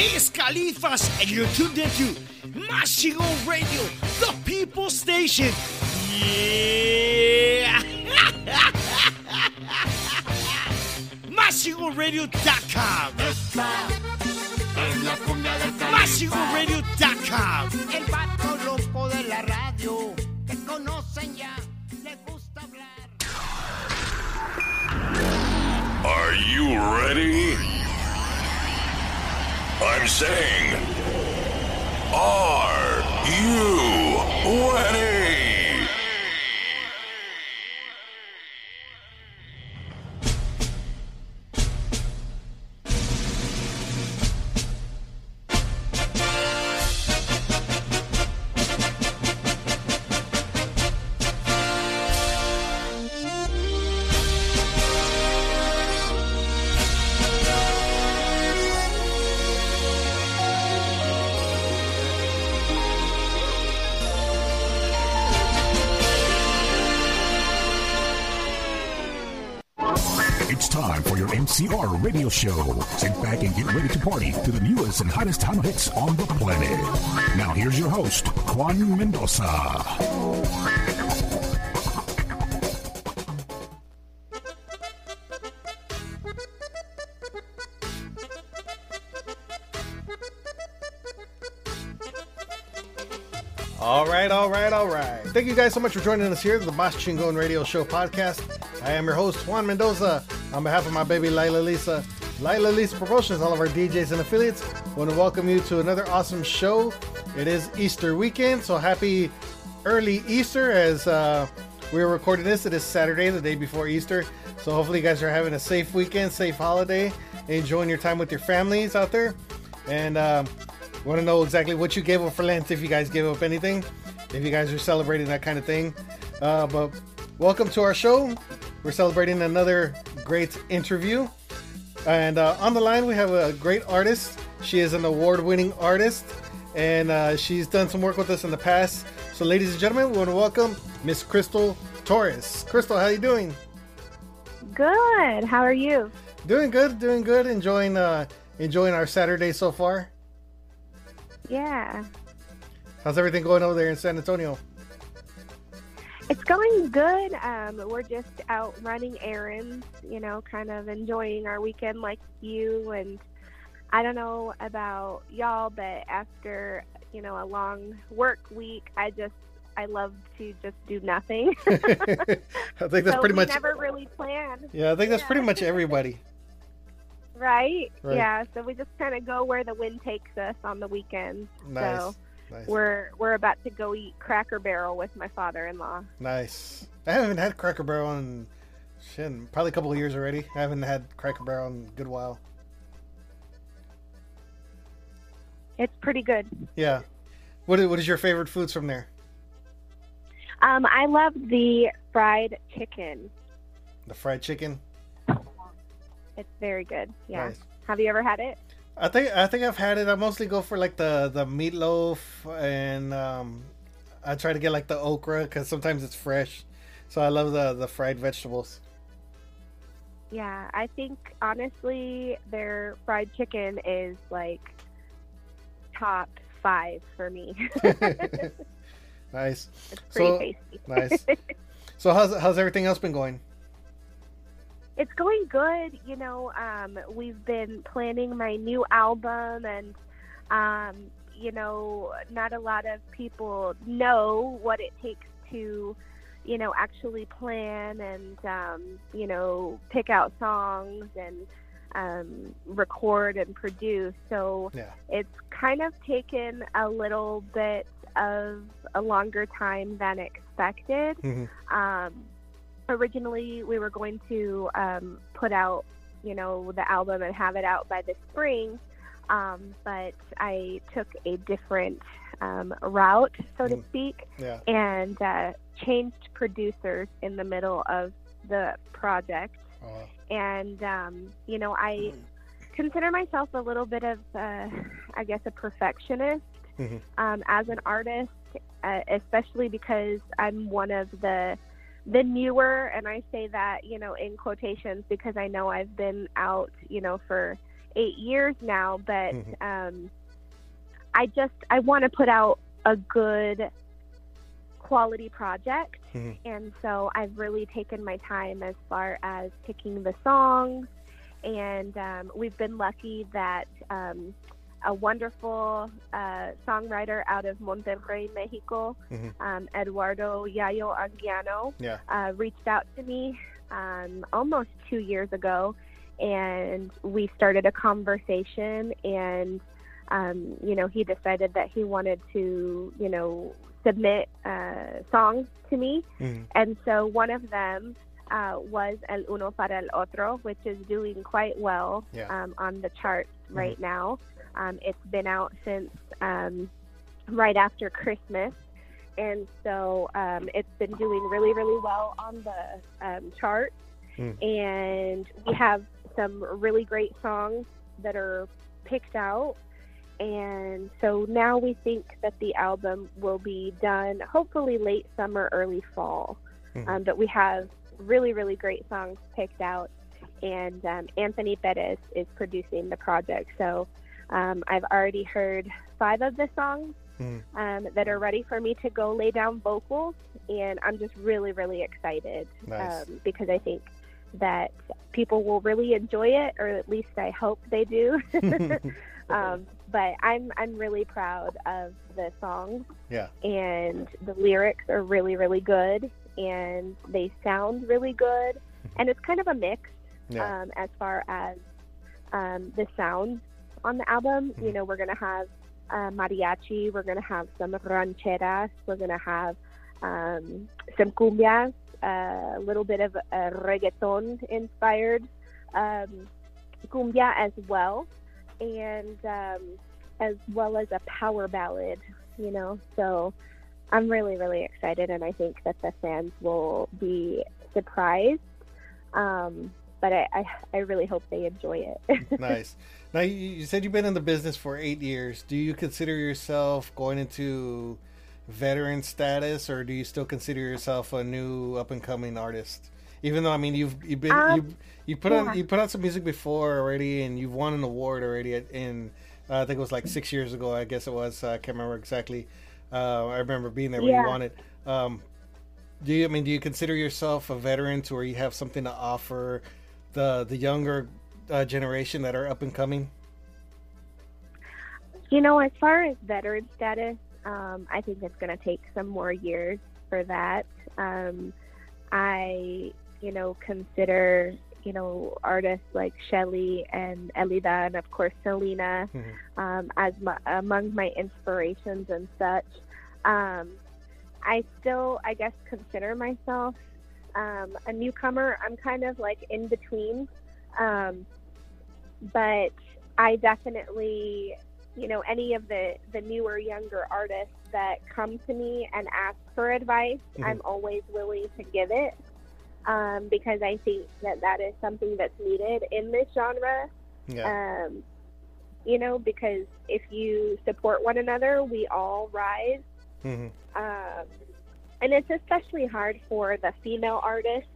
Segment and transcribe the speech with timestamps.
[0.00, 2.16] Hey, it's Califas, and you're tuned into
[2.54, 3.82] Mas Chingon Radio,
[4.18, 5.52] the people station.
[6.24, 7.82] Yeah!
[11.28, 13.12] MasChingonRadio.com.
[15.92, 17.68] MasChingonRadio.com.
[17.92, 20.14] El vato loco de la radio,
[20.46, 21.54] que conocen ya,
[22.02, 22.88] le gusta hablar.
[26.06, 27.49] Are you ready?
[29.82, 30.76] I'm saying,
[32.12, 35.19] are you ready?
[71.80, 72.80] MCR radio show.
[72.98, 76.16] Sit back and get ready to party to the newest and hottest time hits on
[76.16, 76.78] the planet.
[77.36, 79.46] Now here's your host, Juan Mendoza.
[93.80, 95.22] All right, all right, all right.
[95.28, 98.42] Thank you guys so much for joining us here, the Mas Chingon Radio Show podcast.
[98.82, 100.22] I am your host, Juan Mendoza.
[100.52, 102.04] On behalf of my baby Laila Lisa,
[102.40, 104.64] Laila Lisa Promotions, all of our DJs and affiliates,
[104.96, 106.92] want to welcome you to another awesome show.
[107.36, 109.30] It is Easter weekend, so happy
[109.84, 111.46] early Easter as uh,
[111.92, 112.66] we're recording this.
[112.66, 114.24] It is Saturday, the day before Easter.
[114.58, 117.12] So hopefully you guys are having a safe weekend, safe holiday,
[117.46, 119.36] enjoying your time with your families out there.
[119.86, 120.48] And um,
[121.04, 123.42] want to know exactly what you gave up for Lent, if you guys gave up
[123.42, 123.84] anything,
[124.34, 125.94] if you guys are celebrating that kind of thing.
[126.42, 126.90] Uh, but
[127.38, 128.36] welcome to our show.
[128.82, 129.94] We're celebrating another
[130.30, 131.26] great interview.
[132.06, 134.38] And uh, on the line, we have a great artist.
[134.62, 136.24] She is an award winning artist,
[136.76, 139.06] and uh, she's done some work with us in the past.
[139.34, 142.64] So, ladies and gentlemen, we want to welcome Miss Crystal Torres.
[142.68, 143.52] Crystal, how are you doing?
[144.72, 145.42] Good.
[145.42, 146.12] How are you?
[146.46, 147.48] Doing good, doing good.
[147.48, 148.26] Enjoying uh,
[148.60, 150.10] enjoying our Saturday so far.
[151.48, 152.04] Yeah.
[153.02, 154.56] How's everything going over there in San Antonio?
[156.30, 157.34] It's going good.
[157.42, 162.92] Um, we're just out running errands, you know, kind of enjoying our weekend like you.
[162.92, 163.18] And
[163.92, 169.34] I don't know about y'all, but after, you know, a long work week, I just,
[169.76, 171.56] I love to just do nothing.
[171.66, 172.44] I think
[172.78, 173.48] that's so pretty we much.
[173.48, 174.70] never really plan.
[174.72, 175.26] Yeah, I think that's Yeah.
[175.26, 176.20] pretty much everybody.
[177.34, 177.90] Right?
[178.02, 178.16] Right.
[178.16, 178.44] Yeah.
[178.54, 181.48] So we just kind of go where the wind takes us on the weekends.
[181.66, 182.14] Nice, So
[182.50, 186.04] nice, we're we're about to go eat Cracker Barrel with my father-in-law.
[186.18, 186.86] nice.
[187.06, 188.46] I haven't had Cracker Barrel in
[189.14, 190.44] shit, probably a couple of years already.
[190.54, 192.38] I haven't had Cracker Barrel in a good while.
[195.78, 196.46] It's pretty good.
[196.76, 197.00] Yeah.
[197.66, 199.06] What is, what is your favorite foods from there?
[200.60, 203.30] Um, I love the fried chicken.
[204.06, 204.78] The fried chicken.
[206.36, 207.12] It's very good.
[207.28, 207.46] Yeah.
[207.46, 207.60] Nice.
[207.86, 208.58] Have you ever had it?
[209.00, 210.08] I think I think I've had it.
[210.08, 212.18] I mostly go for like the the meatloaf,
[212.60, 213.64] and um,
[214.24, 216.64] I try to get like the okra because sometimes it's fresh.
[217.08, 218.80] So I love the the fried vegetables.
[220.30, 224.60] Yeah, I think honestly, their fried chicken is like
[225.98, 226.28] top
[226.62, 227.54] five for me.
[229.32, 230.80] nice, it's pretty So- tasty.
[230.86, 231.26] nice.
[231.98, 233.40] So how's how's everything else been going?
[234.96, 235.98] It's going good.
[236.04, 239.94] You know, um, we've been planning my new album, and
[240.50, 245.96] um, you know, not a lot of people know what it takes to,
[246.44, 251.46] you know, actually plan and um, you know pick out songs and
[251.94, 254.14] um, record and produce.
[254.28, 254.92] So Yeah.
[255.08, 255.28] it's
[255.58, 257.86] kind of taken a little bit
[258.16, 261.48] of a longer time than expected Mhm.
[261.72, 262.29] um,
[262.90, 265.84] originally we were going to um, put out
[266.22, 268.78] you know the album and have it out by the spring
[269.30, 272.00] um, but i took a different
[272.40, 273.84] um, route so to Mm.
[273.88, 274.60] speak Yeah.
[274.66, 275.52] and uh,
[275.84, 278.12] changed producers in the middle of
[278.48, 282.12] the project Oh, and um, you know i
[282.74, 284.68] consider myself a little bit of uh,
[285.16, 286.42] i guess a perfectionist
[286.78, 287.00] Mhm.
[287.18, 288.30] um, as an artist
[288.84, 291.56] uh, especially because i'm one of the
[292.06, 296.26] the newer and i say that you know in quotations because i know i've been
[296.36, 297.58] out you know for
[297.96, 299.62] eight years now, but Mhm.
[299.62, 300.10] um,
[301.14, 303.70] I just I want to put out a good
[304.78, 306.38] quality project, Mhm.
[306.44, 310.88] and so I've really taken my time as far as picking the songs,
[311.42, 314.34] and um, we've been lucky that um,
[314.84, 319.34] a wonderful uh, songwriter out of Monterrey, Mexico, Mhm.
[319.40, 321.98] um, Eduardo Yayo Anguiano, Yeah.
[322.08, 323.38] uh, reached out to me
[323.70, 325.74] um, almost two years ago,
[326.18, 328.92] and we started a conversation.
[329.04, 329.60] And
[330.08, 333.54] um, you know, he decided that he wanted to, you know,
[333.84, 336.46] submit uh, songs to me, Mhm.
[336.56, 337.94] and so one of them
[338.30, 342.26] uh, was El Uno para el Otro, which is doing quite well Yeah.
[342.28, 344.18] um, on the charts right now.
[344.54, 346.70] Um, it's been out since um,
[347.28, 348.52] right after Christmas,
[349.18, 353.74] and so um, it's been doing really, really well on the um, charts.
[354.18, 354.42] Mm.
[354.42, 355.84] And we have
[356.16, 357.66] some really great songs
[358.02, 358.48] that are
[358.84, 359.56] picked out.
[360.18, 365.82] And so now we think that the album will be done hopefully late summer, early
[365.94, 366.36] fall.
[366.74, 366.88] Mhm.
[366.88, 367.68] Um, but we have
[367.98, 369.90] really, really great songs picked out.
[370.42, 373.50] And um, Anthony Bettis is producing the project.
[373.56, 373.86] So
[374.30, 375.68] um, I've already heard
[375.98, 377.42] five of the songs Mhm.
[377.54, 380.14] um, that are ready for me to go lay down vocals.
[380.48, 383.06] And I'm just really, really excited Nice.
[383.08, 383.82] um, because I think
[384.34, 384.70] that
[385.12, 388.20] people will really enjoy it, or at least I hope they do.
[389.28, 393.28] um, but I'm I'm really proud of the songs, yeah.
[393.42, 398.60] and the lyrics are really really good, and they sound really good,
[398.96, 399.82] and it's kind of a mix
[400.28, 400.62] Yeah.
[400.62, 401.56] um, as far as
[402.32, 403.40] um, the sounds
[403.84, 404.54] on the album.
[404.60, 404.74] You Mhm.
[404.74, 405.46] know, we're gonna have
[405.90, 409.56] uh, mariachi, we're gonna have some rancheras, we're gonna have
[410.02, 411.72] um, some cumbias,
[412.02, 415.22] uh, a little bit of uh, reggaeton inspired
[415.74, 416.28] um,
[416.88, 418.06] cumbia as well,
[418.60, 419.78] and um,
[420.20, 422.00] as well as a power ballad.
[422.38, 423.32] You know, so
[423.90, 427.44] I'm really really excited, and I think that the fans will be
[427.74, 428.40] surprised.
[429.12, 430.44] Um, but I, I,
[430.74, 432.28] I really hope they enjoy it.
[432.38, 432.76] nice.
[433.12, 435.42] Now you, said you've been in the business for eight years.
[435.48, 437.98] Do you consider yourself going into
[438.48, 442.90] veteran status, or do you still consider yourself a new up and coming artist?
[443.22, 444.76] Even though I mean you've you've been Um, you
[445.06, 445.38] you put yeah.
[445.40, 449.10] on you put out some music before already, and you've won an award already in
[449.48, 450.72] uh, I think it was like six years ago.
[450.72, 451.42] I guess it was.
[451.42, 452.46] Uh, I can't remember exactly.
[452.92, 454.22] Uh, I remember being there when Yeah.
[454.22, 454.56] you won it.
[454.86, 455.22] Um,
[456.02, 458.84] do you I mean do you consider yourself a veteran to where you have something
[458.84, 459.62] to offer
[460.12, 461.08] the the younger
[461.50, 463.10] uh, generation that are up and coming?
[465.30, 469.06] You know, as far as veteran status, um, I think it's going to take some
[469.06, 470.66] more years for that.
[470.98, 471.52] Um,
[472.12, 479.08] I, you know, consider, you know, artists like Shelley and Elida and, of course, Selena
[479.14, 479.34] Mhm.
[479.56, 482.66] um, as my, among my inspirations and such.
[483.24, 483.70] Um,
[484.42, 486.74] I still, I guess, consider myself
[487.34, 488.58] um, a newcomer.
[488.64, 490.28] I'm kind of like in between.
[492.22, 492.72] Um, but
[493.18, 494.56] I definitely,
[494.96, 499.36] you know, any of the, the newer, younger artists that come to me and ask
[499.54, 500.44] for advice, Mhm.
[500.44, 502.14] I'm always willing to give it
[502.86, 506.88] um, because I think that that is something that's needed in this genre.
[507.26, 507.86] Yeah.
[507.86, 508.02] Um,
[508.84, 512.80] you know, because if you support one another, we all rise.
[513.22, 514.26] hmm Um,
[515.02, 517.68] and it's especially hard for the female artists.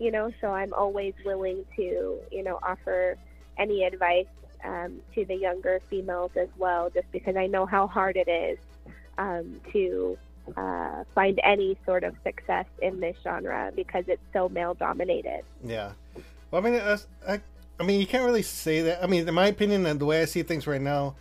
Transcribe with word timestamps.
You 0.00 0.10
know, 0.10 0.32
so 0.40 0.48
I'm 0.48 0.72
always 0.72 1.14
willing 1.24 1.64
to, 1.76 2.18
you 2.32 2.42
know, 2.42 2.58
offer 2.62 3.16
any 3.56 3.84
advice 3.84 4.26
um, 4.64 5.00
to 5.14 5.24
the 5.24 5.36
younger 5.36 5.80
females 5.88 6.32
as 6.36 6.48
well, 6.58 6.90
just 6.90 7.10
because 7.12 7.36
I 7.36 7.46
know 7.46 7.66
how 7.66 7.86
hard 7.86 8.16
it 8.16 8.28
is 8.28 8.58
um, 9.18 9.60
to 9.72 10.18
uh, 10.56 11.04
find 11.14 11.38
any 11.44 11.76
sort 11.84 12.02
of 12.02 12.14
success 12.24 12.66
in 12.80 13.00
this 13.00 13.16
genre 13.22 13.70
because 13.76 14.04
it's 14.08 14.22
so 14.32 14.48
male 14.48 14.74
dominated. 14.74 15.42
Yeah. 15.62 15.92
Well, 16.50 16.62
I 16.62 16.64
mean, 16.64 16.74
that's, 16.74 17.06
I, 17.28 17.40
I 17.78 17.82
mean, 17.84 18.00
you 18.00 18.06
can't 18.06 18.24
really 18.24 18.42
say 18.42 18.80
that. 18.82 19.04
I 19.04 19.06
mean, 19.06 19.28
in 19.28 19.34
my 19.34 19.46
opinion, 19.46 19.86
and 19.86 20.00
the 20.00 20.06
way 20.06 20.22
I 20.22 20.24
see 20.24 20.42
things 20.42 20.66
right 20.66 20.80
now, 20.80 21.14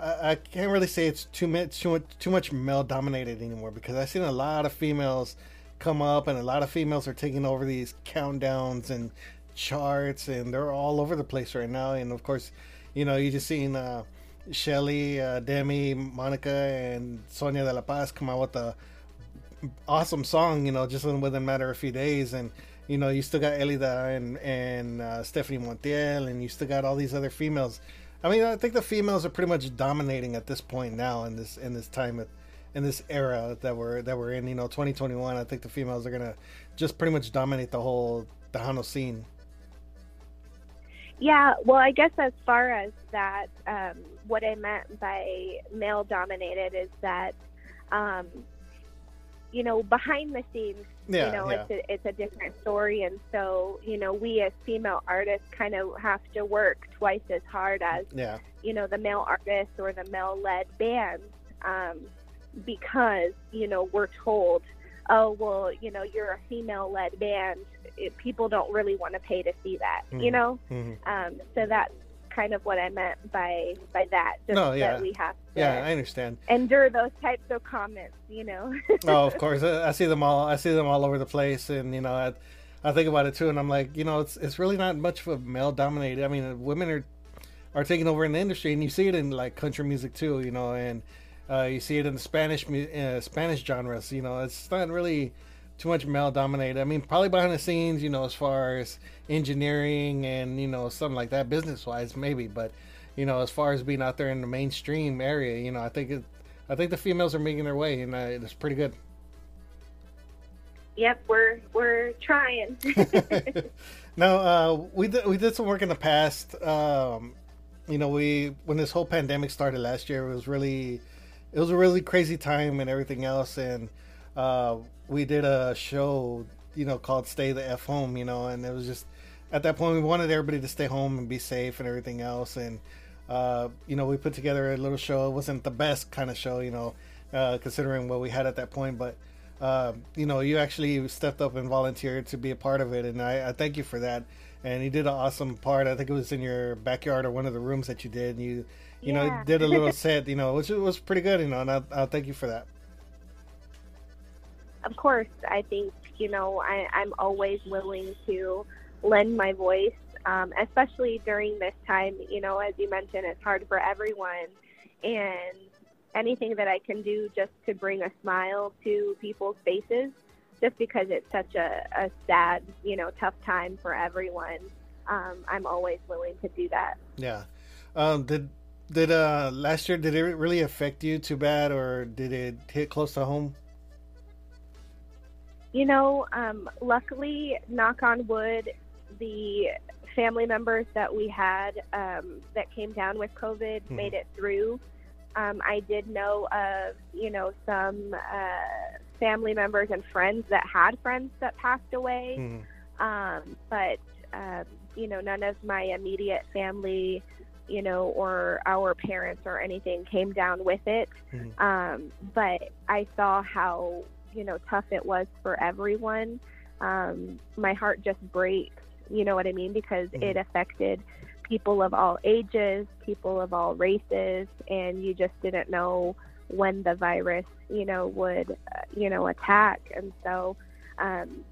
I, 0.00 0.30
I 0.30 0.34
can't 0.36 0.70
really 0.70 0.86
say 0.86 1.06
it's 1.06 1.26
too 1.26 1.46
much, 1.46 1.80
too 1.80 1.90
much, 1.90 2.04
too 2.18 2.30
much 2.30 2.52
male 2.52 2.84
dominated 2.84 3.40
anymore 3.40 3.70
because 3.70 3.96
I've 3.96 4.08
seen 4.08 4.22
a 4.22 4.32
lot 4.32 4.66
of 4.66 4.72
females 4.72 5.36
come 5.78 6.02
up, 6.02 6.28
and 6.28 6.38
a 6.38 6.42
lot 6.42 6.62
of 6.62 6.70
females 6.70 7.06
are 7.08 7.14
taking 7.14 7.44
over 7.44 7.64
these 7.64 7.94
countdowns 8.04 8.90
and 8.90 9.10
charts, 9.54 10.28
and 10.28 10.52
they're 10.52 10.72
all 10.72 11.00
over 11.00 11.16
the 11.16 11.24
place 11.24 11.54
right 11.54 11.68
now. 11.68 11.92
And 11.92 12.12
of 12.12 12.22
course, 12.22 12.50
you 12.94 13.04
know, 13.04 13.16
you 13.16 13.30
just 13.30 13.46
seen 13.46 13.76
uh, 13.76 14.04
Shelly, 14.50 15.20
uh, 15.20 15.40
Demi, 15.40 15.94
Monica, 15.94 16.50
and 16.50 17.22
Sonia 17.28 17.64
de 17.64 17.72
la 17.72 17.80
Paz 17.80 18.12
come 18.12 18.30
out 18.30 18.40
with 18.40 18.56
a 18.56 18.74
awesome 19.88 20.24
song, 20.24 20.66
you 20.66 20.72
know, 20.72 20.86
just 20.86 21.04
within 21.04 21.34
a 21.34 21.40
matter 21.40 21.70
of 21.70 21.76
a 21.76 21.78
few 21.78 21.92
days, 21.92 22.32
and 22.32 22.50
you 22.86 22.98
know, 22.98 23.08
you 23.08 23.22
still 23.22 23.40
got 23.40 23.54
Elida 23.54 24.16
and 24.16 24.38
and 24.38 25.00
uh, 25.00 25.22
Stephanie 25.22 25.58
Montiel, 25.58 26.28
and 26.28 26.42
you 26.42 26.48
still 26.48 26.68
got 26.68 26.84
all 26.84 26.96
these 26.96 27.14
other 27.14 27.30
females. 27.30 27.80
I 28.22 28.30
mean, 28.30 28.42
I 28.42 28.56
think 28.56 28.74
the 28.74 28.82
females 28.82 29.24
are 29.26 29.30
pretty 29.30 29.48
much 29.48 29.74
dominating 29.76 30.34
at 30.34 30.46
this 30.46 30.60
point 30.60 30.94
now 30.94 31.24
in 31.24 31.36
this 31.36 31.56
in 31.56 31.74
this 31.74 31.88
time 31.88 32.20
at, 32.20 32.28
in 32.74 32.82
this 32.82 33.02
era 33.08 33.56
that 33.60 33.76
we're 33.76 34.02
that 34.02 34.16
we're 34.18 34.32
in. 34.32 34.46
You 34.48 34.54
know, 34.54 34.66
2021. 34.66 35.36
I 35.36 35.44
think 35.44 35.62
the 35.62 35.68
females 35.68 36.06
are 36.06 36.10
gonna 36.10 36.34
just 36.76 36.98
pretty 36.98 37.12
much 37.12 37.32
dominate 37.32 37.70
the 37.70 37.80
whole 37.80 38.26
the 38.52 38.58
Tejano 38.58 38.84
scene. 38.84 39.24
Yeah, 41.20 41.54
well, 41.64 41.78
I 41.78 41.92
guess 41.92 42.10
as 42.18 42.32
far 42.44 42.70
as 42.72 42.90
that, 43.12 43.46
um, 43.68 43.98
what 44.26 44.44
I 44.44 44.56
meant 44.56 44.98
by 44.98 45.58
male 45.72 46.02
dominated 46.02 46.74
is 46.74 46.88
that, 47.02 47.34
um, 47.92 48.26
you 49.52 49.62
know, 49.62 49.82
behind 49.84 50.34
the 50.34 50.42
scenes, 50.52 50.84
Yeah, 51.08 51.26
you 51.26 51.32
know, 51.32 51.50
yeah. 51.50 51.62
it's 51.62 51.70
a, 51.70 51.92
it's 51.92 52.06
a 52.06 52.12
different 52.12 52.60
story, 52.60 53.02
and 53.02 53.20
so 53.30 53.78
you 53.84 53.96
know, 53.96 54.12
we 54.12 54.40
as 54.42 54.52
female 54.64 55.02
artists 55.06 55.46
kind 55.52 55.74
of 55.76 55.96
have 56.00 56.20
to 56.34 56.44
work 56.44 56.88
twice 56.98 57.22
as 57.30 57.42
hard 57.48 57.80
as 57.82 58.06
Yeah. 58.12 58.38
you 58.62 58.72
know 58.74 58.86
the 58.88 58.98
male 58.98 59.24
artists 59.26 59.78
or 59.78 59.92
the 59.92 60.04
male-led 60.10 60.66
bands, 60.78 61.22
um, 61.62 62.00
because 62.64 63.32
you 63.52 63.66
know 63.68 63.84
we're 63.92 64.08
told, 64.24 64.62
oh 65.10 65.32
well, 65.32 65.70
you 65.80 65.90
know, 65.90 66.02
you're 66.02 66.32
a 66.32 66.38
female-led 66.48 67.18
band. 67.18 67.60
It, 67.96 68.16
people 68.16 68.48
don't 68.48 68.72
really 68.72 68.96
want 68.96 69.14
to 69.14 69.20
pay 69.20 69.42
to 69.42 69.52
see 69.62 69.76
that, 69.78 70.02
you 70.10 70.30
Mhm. 70.30 70.32
know. 70.32 70.58
Mhm. 70.70 70.96
Um, 71.06 71.40
so 71.54 71.66
that's 71.66 71.92
kind 72.30 72.52
of 72.52 72.64
what 72.64 72.78
I 72.78 72.88
meant 72.88 73.30
by 73.30 73.74
by 73.92 74.06
that. 74.10 74.36
Just 74.48 74.54
No, 74.56 74.72
yeah. 74.72 74.92
that 74.94 75.00
we 75.02 75.12
have 75.16 75.34
to 75.54 75.60
Yeah, 75.60 75.84
I 75.84 75.92
understand. 75.92 76.38
endure 76.48 76.90
those 76.90 77.12
types 77.22 77.48
of 77.50 77.62
comments, 77.62 78.16
you 78.28 78.42
know. 78.42 78.74
oh, 79.06 79.26
of 79.26 79.38
course. 79.38 79.62
I, 79.62 79.88
I 79.88 79.92
see 79.92 80.06
them 80.06 80.22
all. 80.24 80.44
I 80.46 80.56
see 80.56 80.72
them 80.72 80.86
all 80.86 81.04
over 81.04 81.18
the 81.18 81.26
place, 81.26 81.70
and 81.70 81.94
you 81.94 82.00
know, 82.00 82.12
I, 82.12 82.32
I 82.82 82.92
think 82.92 83.08
about 83.08 83.26
it 83.26 83.34
too, 83.34 83.48
and 83.48 83.58
I'm 83.58 83.68
like, 83.68 83.96
you 83.96 84.02
know, 84.04 84.18
it's 84.20 84.36
it's 84.36 84.58
really 84.58 84.76
not 84.76 84.96
much 84.96 85.20
of 85.20 85.28
a 85.28 85.38
male 85.38 85.70
dominated. 85.70 86.24
I 86.24 86.28
mean, 86.28 86.64
women 86.64 86.90
are 86.90 87.04
are 87.76 87.84
taking 87.84 88.08
over 88.08 88.24
in 88.24 88.32
the 88.32 88.38
industry, 88.40 88.72
and 88.72 88.82
you 88.82 88.88
see 88.90 89.06
it 89.08 89.14
in 89.14 89.30
like 89.30 89.54
country 89.54 89.84
music 89.84 90.14
too, 90.14 90.40
you 90.40 90.50
know, 90.50 90.74
and 90.74 91.02
uh, 91.48 91.62
you 91.64 91.80
see 91.80 91.98
it 91.98 92.06
in 92.06 92.14
the 92.14 92.20
Spanish 92.20 92.68
uh, 92.68 93.20
Spanish 93.20 93.64
genres. 93.64 94.10
You 94.12 94.22
know, 94.22 94.40
it's 94.40 94.70
not 94.70 94.88
really 94.88 95.32
too 95.78 95.88
much 95.88 96.06
male 96.06 96.30
dominated. 96.30 96.80
I 96.80 96.84
mean, 96.84 97.00
probably 97.00 97.28
behind 97.28 97.52
the 97.52 97.58
scenes, 97.58 98.02
you 98.02 98.10
know, 98.10 98.24
as 98.24 98.34
far 98.34 98.78
as 98.78 98.98
engineering 99.28 100.24
and 100.24 100.60
you 100.60 100.68
know 100.68 100.88
something 100.88 101.16
like 101.16 101.30
that, 101.30 101.50
business 101.50 101.86
wise, 101.86 102.16
maybe, 102.16 102.46
but 102.46 102.72
you 103.16 103.26
know, 103.26 103.40
as 103.40 103.50
far 103.50 103.72
as 103.72 103.82
being 103.82 104.02
out 104.02 104.16
there 104.16 104.30
in 104.30 104.40
the 104.40 104.46
mainstream 104.46 105.20
area, 105.20 105.58
you 105.58 105.70
know, 105.70 105.80
I 105.80 105.88
think 105.88 106.10
it. 106.10 106.24
I 106.66 106.76
think 106.76 106.90
the 106.90 106.96
females 106.96 107.34
are 107.34 107.38
making 107.38 107.64
their 107.64 107.76
way, 107.76 108.00
and 108.00 108.14
uh, 108.14 108.18
it's 108.18 108.54
pretty 108.54 108.76
good. 108.76 108.94
yep, 110.96 111.20
we're 111.28 111.60
we're 111.74 112.12
trying. 112.22 112.78
no, 114.16 114.38
uh, 114.38 114.84
we 114.94 115.08
did 115.08 115.26
we 115.26 115.36
did 115.36 115.54
some 115.54 115.66
work 115.66 115.82
in 115.82 115.90
the 115.90 115.94
past. 115.94 116.60
Um, 116.62 117.34
you 117.86 117.98
know, 117.98 118.08
we 118.08 118.56
when 118.64 118.78
this 118.78 118.90
whole 118.90 119.04
pandemic 119.04 119.50
started 119.50 119.80
last 119.80 120.08
year, 120.08 120.30
it 120.30 120.34
was 120.34 120.48
really 120.48 121.02
it 121.54 121.60
was 121.60 121.70
a 121.70 121.76
really 121.76 122.00
crazy 122.00 122.36
time 122.36 122.80
and 122.80 122.90
everything 122.90 123.24
else, 123.24 123.56
and 123.56 123.88
uh, 124.36 124.76
we 125.08 125.24
did 125.24 125.44
a 125.44 125.74
show, 125.74 126.44
you 126.74 126.84
know, 126.84 126.98
called 126.98 127.26
"Stay 127.28 127.52
the 127.52 127.66
F 127.66 127.86
Home," 127.86 128.16
you 128.16 128.24
know, 128.24 128.48
and 128.48 128.66
it 128.66 128.72
was 128.72 128.86
just 128.86 129.06
at 129.52 129.62
that 129.62 129.76
point 129.76 129.94
we 129.94 130.02
wanted 130.02 130.30
everybody 130.30 130.60
to 130.60 130.68
stay 130.68 130.86
home 130.86 131.16
and 131.16 131.28
be 131.28 131.38
safe 131.38 131.78
and 131.78 131.88
everything 131.88 132.20
else, 132.20 132.56
and 132.56 132.80
uh, 133.28 133.68
you 133.86 133.96
know, 133.96 134.06
we 134.06 134.16
put 134.16 134.34
together 134.34 134.72
a 134.72 134.76
little 134.76 134.98
show. 134.98 135.28
It 135.28 135.30
wasn't 135.30 135.62
the 135.62 135.70
best 135.70 136.10
kind 136.10 136.28
of 136.28 136.36
show, 136.36 136.58
you 136.60 136.72
know, 136.72 136.94
uh, 137.32 137.58
considering 137.58 138.08
what 138.08 138.20
we 138.20 138.30
had 138.30 138.46
at 138.46 138.56
that 138.56 138.70
point, 138.70 138.98
but 138.98 139.16
uh, 139.60 139.92
you 140.16 140.26
know, 140.26 140.40
you 140.40 140.58
actually 140.58 141.06
stepped 141.08 141.40
up 141.40 141.54
and 141.54 141.68
volunteered 141.68 142.26
to 142.26 142.36
be 142.36 142.50
a 142.50 142.56
part 142.56 142.80
of 142.80 142.92
it, 142.92 143.04
and 143.04 143.22
I, 143.22 143.50
I 143.50 143.52
thank 143.52 143.76
you 143.76 143.84
for 143.84 144.00
that. 144.00 144.24
And 144.64 144.82
you 144.82 144.88
did 144.88 145.06
an 145.06 145.12
awesome 145.12 145.56
part. 145.56 145.86
I 145.86 145.94
think 145.94 146.08
it 146.08 146.14
was 146.14 146.32
in 146.32 146.40
your 146.40 146.74
backyard 146.74 147.26
or 147.26 147.30
one 147.30 147.44
of 147.44 147.52
the 147.52 147.60
rooms 147.60 147.86
that 147.86 148.02
you 148.02 148.08
did. 148.08 148.36
And 148.36 148.44
you, 148.44 148.64
you 149.04 149.12
know, 149.12 149.42
did 149.44 149.62
a 149.62 149.66
little 149.66 149.92
set, 150.04 150.28
you 150.28 150.36
know, 150.36 150.54
which 150.54 150.68
was 150.70 150.98
pretty 150.98 151.20
good, 151.20 151.40
you 151.40 151.48
know. 151.48 151.60
And 151.60 151.70
I, 151.70 151.82
I'll 151.92 152.06
thank 152.06 152.26
you 152.26 152.34
for 152.34 152.46
that. 152.46 152.66
of 154.84 154.96
course, 154.96 155.28
I 155.48 155.62
think 155.62 155.92
you 156.16 156.28
know 156.28 156.60
I, 156.60 156.86
I'm 156.92 157.12
always 157.18 157.60
willing 157.66 158.14
to 158.26 158.66
lend 159.02 159.36
my 159.36 159.52
voice, 159.52 159.94
um, 160.26 160.52
especially 160.60 161.20
during 161.24 161.58
this 161.58 161.74
time. 161.86 162.14
You 162.30 162.40
know, 162.40 162.58
as 162.58 162.74
you 162.76 162.88
mentioned, 162.88 163.24
it's 163.24 163.42
hard 163.42 163.66
for 163.68 163.78
everyone, 163.78 164.46
and 165.02 165.56
anything 166.14 166.54
that 166.56 166.68
I 166.68 166.78
can 166.78 167.02
do 167.02 167.28
just 167.34 167.52
to 167.66 167.74
bring 167.74 168.02
a 168.02 168.10
smile 168.22 168.72
to 168.84 169.16
people's 169.20 169.56
faces, 169.64 170.10
just 170.60 170.76
because 170.78 171.08
it's 171.10 171.30
such 171.32 171.54
a, 171.54 171.86
a 171.96 172.10
sad, 172.26 172.62
you 172.84 172.96
know, 172.96 173.10
tough 173.18 173.34
time 173.44 173.78
for 173.82 173.94
everyone. 173.94 174.58
Um, 175.06 175.44
I'm 175.48 175.66
always 175.66 175.98
willing 176.08 176.34
to 176.42 176.48
do 176.48 176.68
that. 176.70 176.94
Yeah. 177.16 177.44
Um, 177.96 178.24
did 178.24 178.48
did 178.90 179.10
uh 179.10 179.50
last 179.52 179.88
year 179.88 179.98
did 179.98 180.14
it 180.14 180.22
really 180.36 180.60
affect 180.60 181.02
you 181.04 181.18
too 181.18 181.36
bad, 181.36 181.72
or 181.72 182.04
did 182.04 182.32
it 182.32 182.56
hit 182.70 182.90
close 182.90 183.14
to 183.14 183.24
home? 183.24 183.54
You 185.72 185.86
know, 185.86 186.26
um, 186.32 186.70
luckily, 186.80 187.58
knock 187.68 188.02
on 188.02 188.26
wood, 188.28 188.70
the 189.18 189.70
family 190.14 190.46
members 190.46 190.86
that 190.94 191.12
we 191.12 191.28
had 191.28 191.82
um, 191.92 192.40
that 192.54 192.70
came 192.72 192.92
down 192.92 193.18
with 193.18 193.34
COVID 193.34 193.82
Mhm. 193.90 193.96
made 193.96 194.14
it 194.14 194.26
through. 194.36 194.78
Um, 195.34 195.60
I 195.66 195.80
did 195.80 196.08
know 196.08 196.46
of, 196.52 196.94
you 197.12 197.28
know, 197.30 197.52
some 197.66 198.14
uh, 198.14 198.98
family 199.18 199.52
members 199.52 199.88
and 199.90 200.04
friends 200.12 200.44
that 200.50 200.64
had 200.72 200.96
friends 201.00 201.30
that 201.40 201.56
passed 201.56 201.92
away, 201.92 202.36
Mhm. 202.38 202.64
um, 203.00 203.56
but 203.68 203.98
um, 204.32 204.64
you 204.94 205.08
know, 205.08 205.20
none 205.20 205.42
of 205.42 205.56
my 205.64 205.82
immediate 205.82 206.44
family, 206.52 207.22
you 207.68 207.82
know, 207.82 208.06
or 208.16 208.60
our 208.66 208.94
parents 208.94 209.42
or 209.44 209.60
anything 209.60 210.04
came 210.10 210.32
down 210.32 210.64
with 210.64 210.80
it. 210.86 211.08
Mhm. 211.32 211.52
Um, 211.58 212.12
but 212.34 212.70
I 212.88 213.06
saw 213.16 213.42
how 213.42 214.02
you 214.32 214.44
know 214.44 214.58
tough 214.68 214.84
it 214.90 215.04
was 215.04 215.26
for 215.42 215.60
everyone. 215.62 216.40
Um, 216.80 217.38
my 217.56 217.72
heart 217.74 218.02
just 218.02 218.20
breaks. 218.32 218.82
You 219.10 219.24
know 219.24 219.34
what 219.34 219.46
I 219.46 219.52
mean? 219.52 219.72
Because 219.72 220.08
Mhm. 220.12 220.22
it 220.22 220.36
affected 220.36 221.02
people 221.42 221.82
of 221.82 221.92
all 221.94 222.18
ages, 222.24 222.86
people 223.04 223.40
of 223.40 223.52
all 223.52 223.74
races, 223.74 224.48
and 224.68 225.04
you 225.04 225.14
just 225.14 225.32
didn't 225.42 225.70
know 225.70 226.14
when 226.48 226.82
the 226.82 226.94
virus, 226.94 227.44
you 227.68 227.84
know, 227.84 228.08
would, 228.08 228.50
uh, 228.74 228.80
you 228.96 229.08
know, 229.10 229.26
attack. 229.28 229.80
And 229.94 230.12
so, 230.22 230.56
um, 230.98 231.44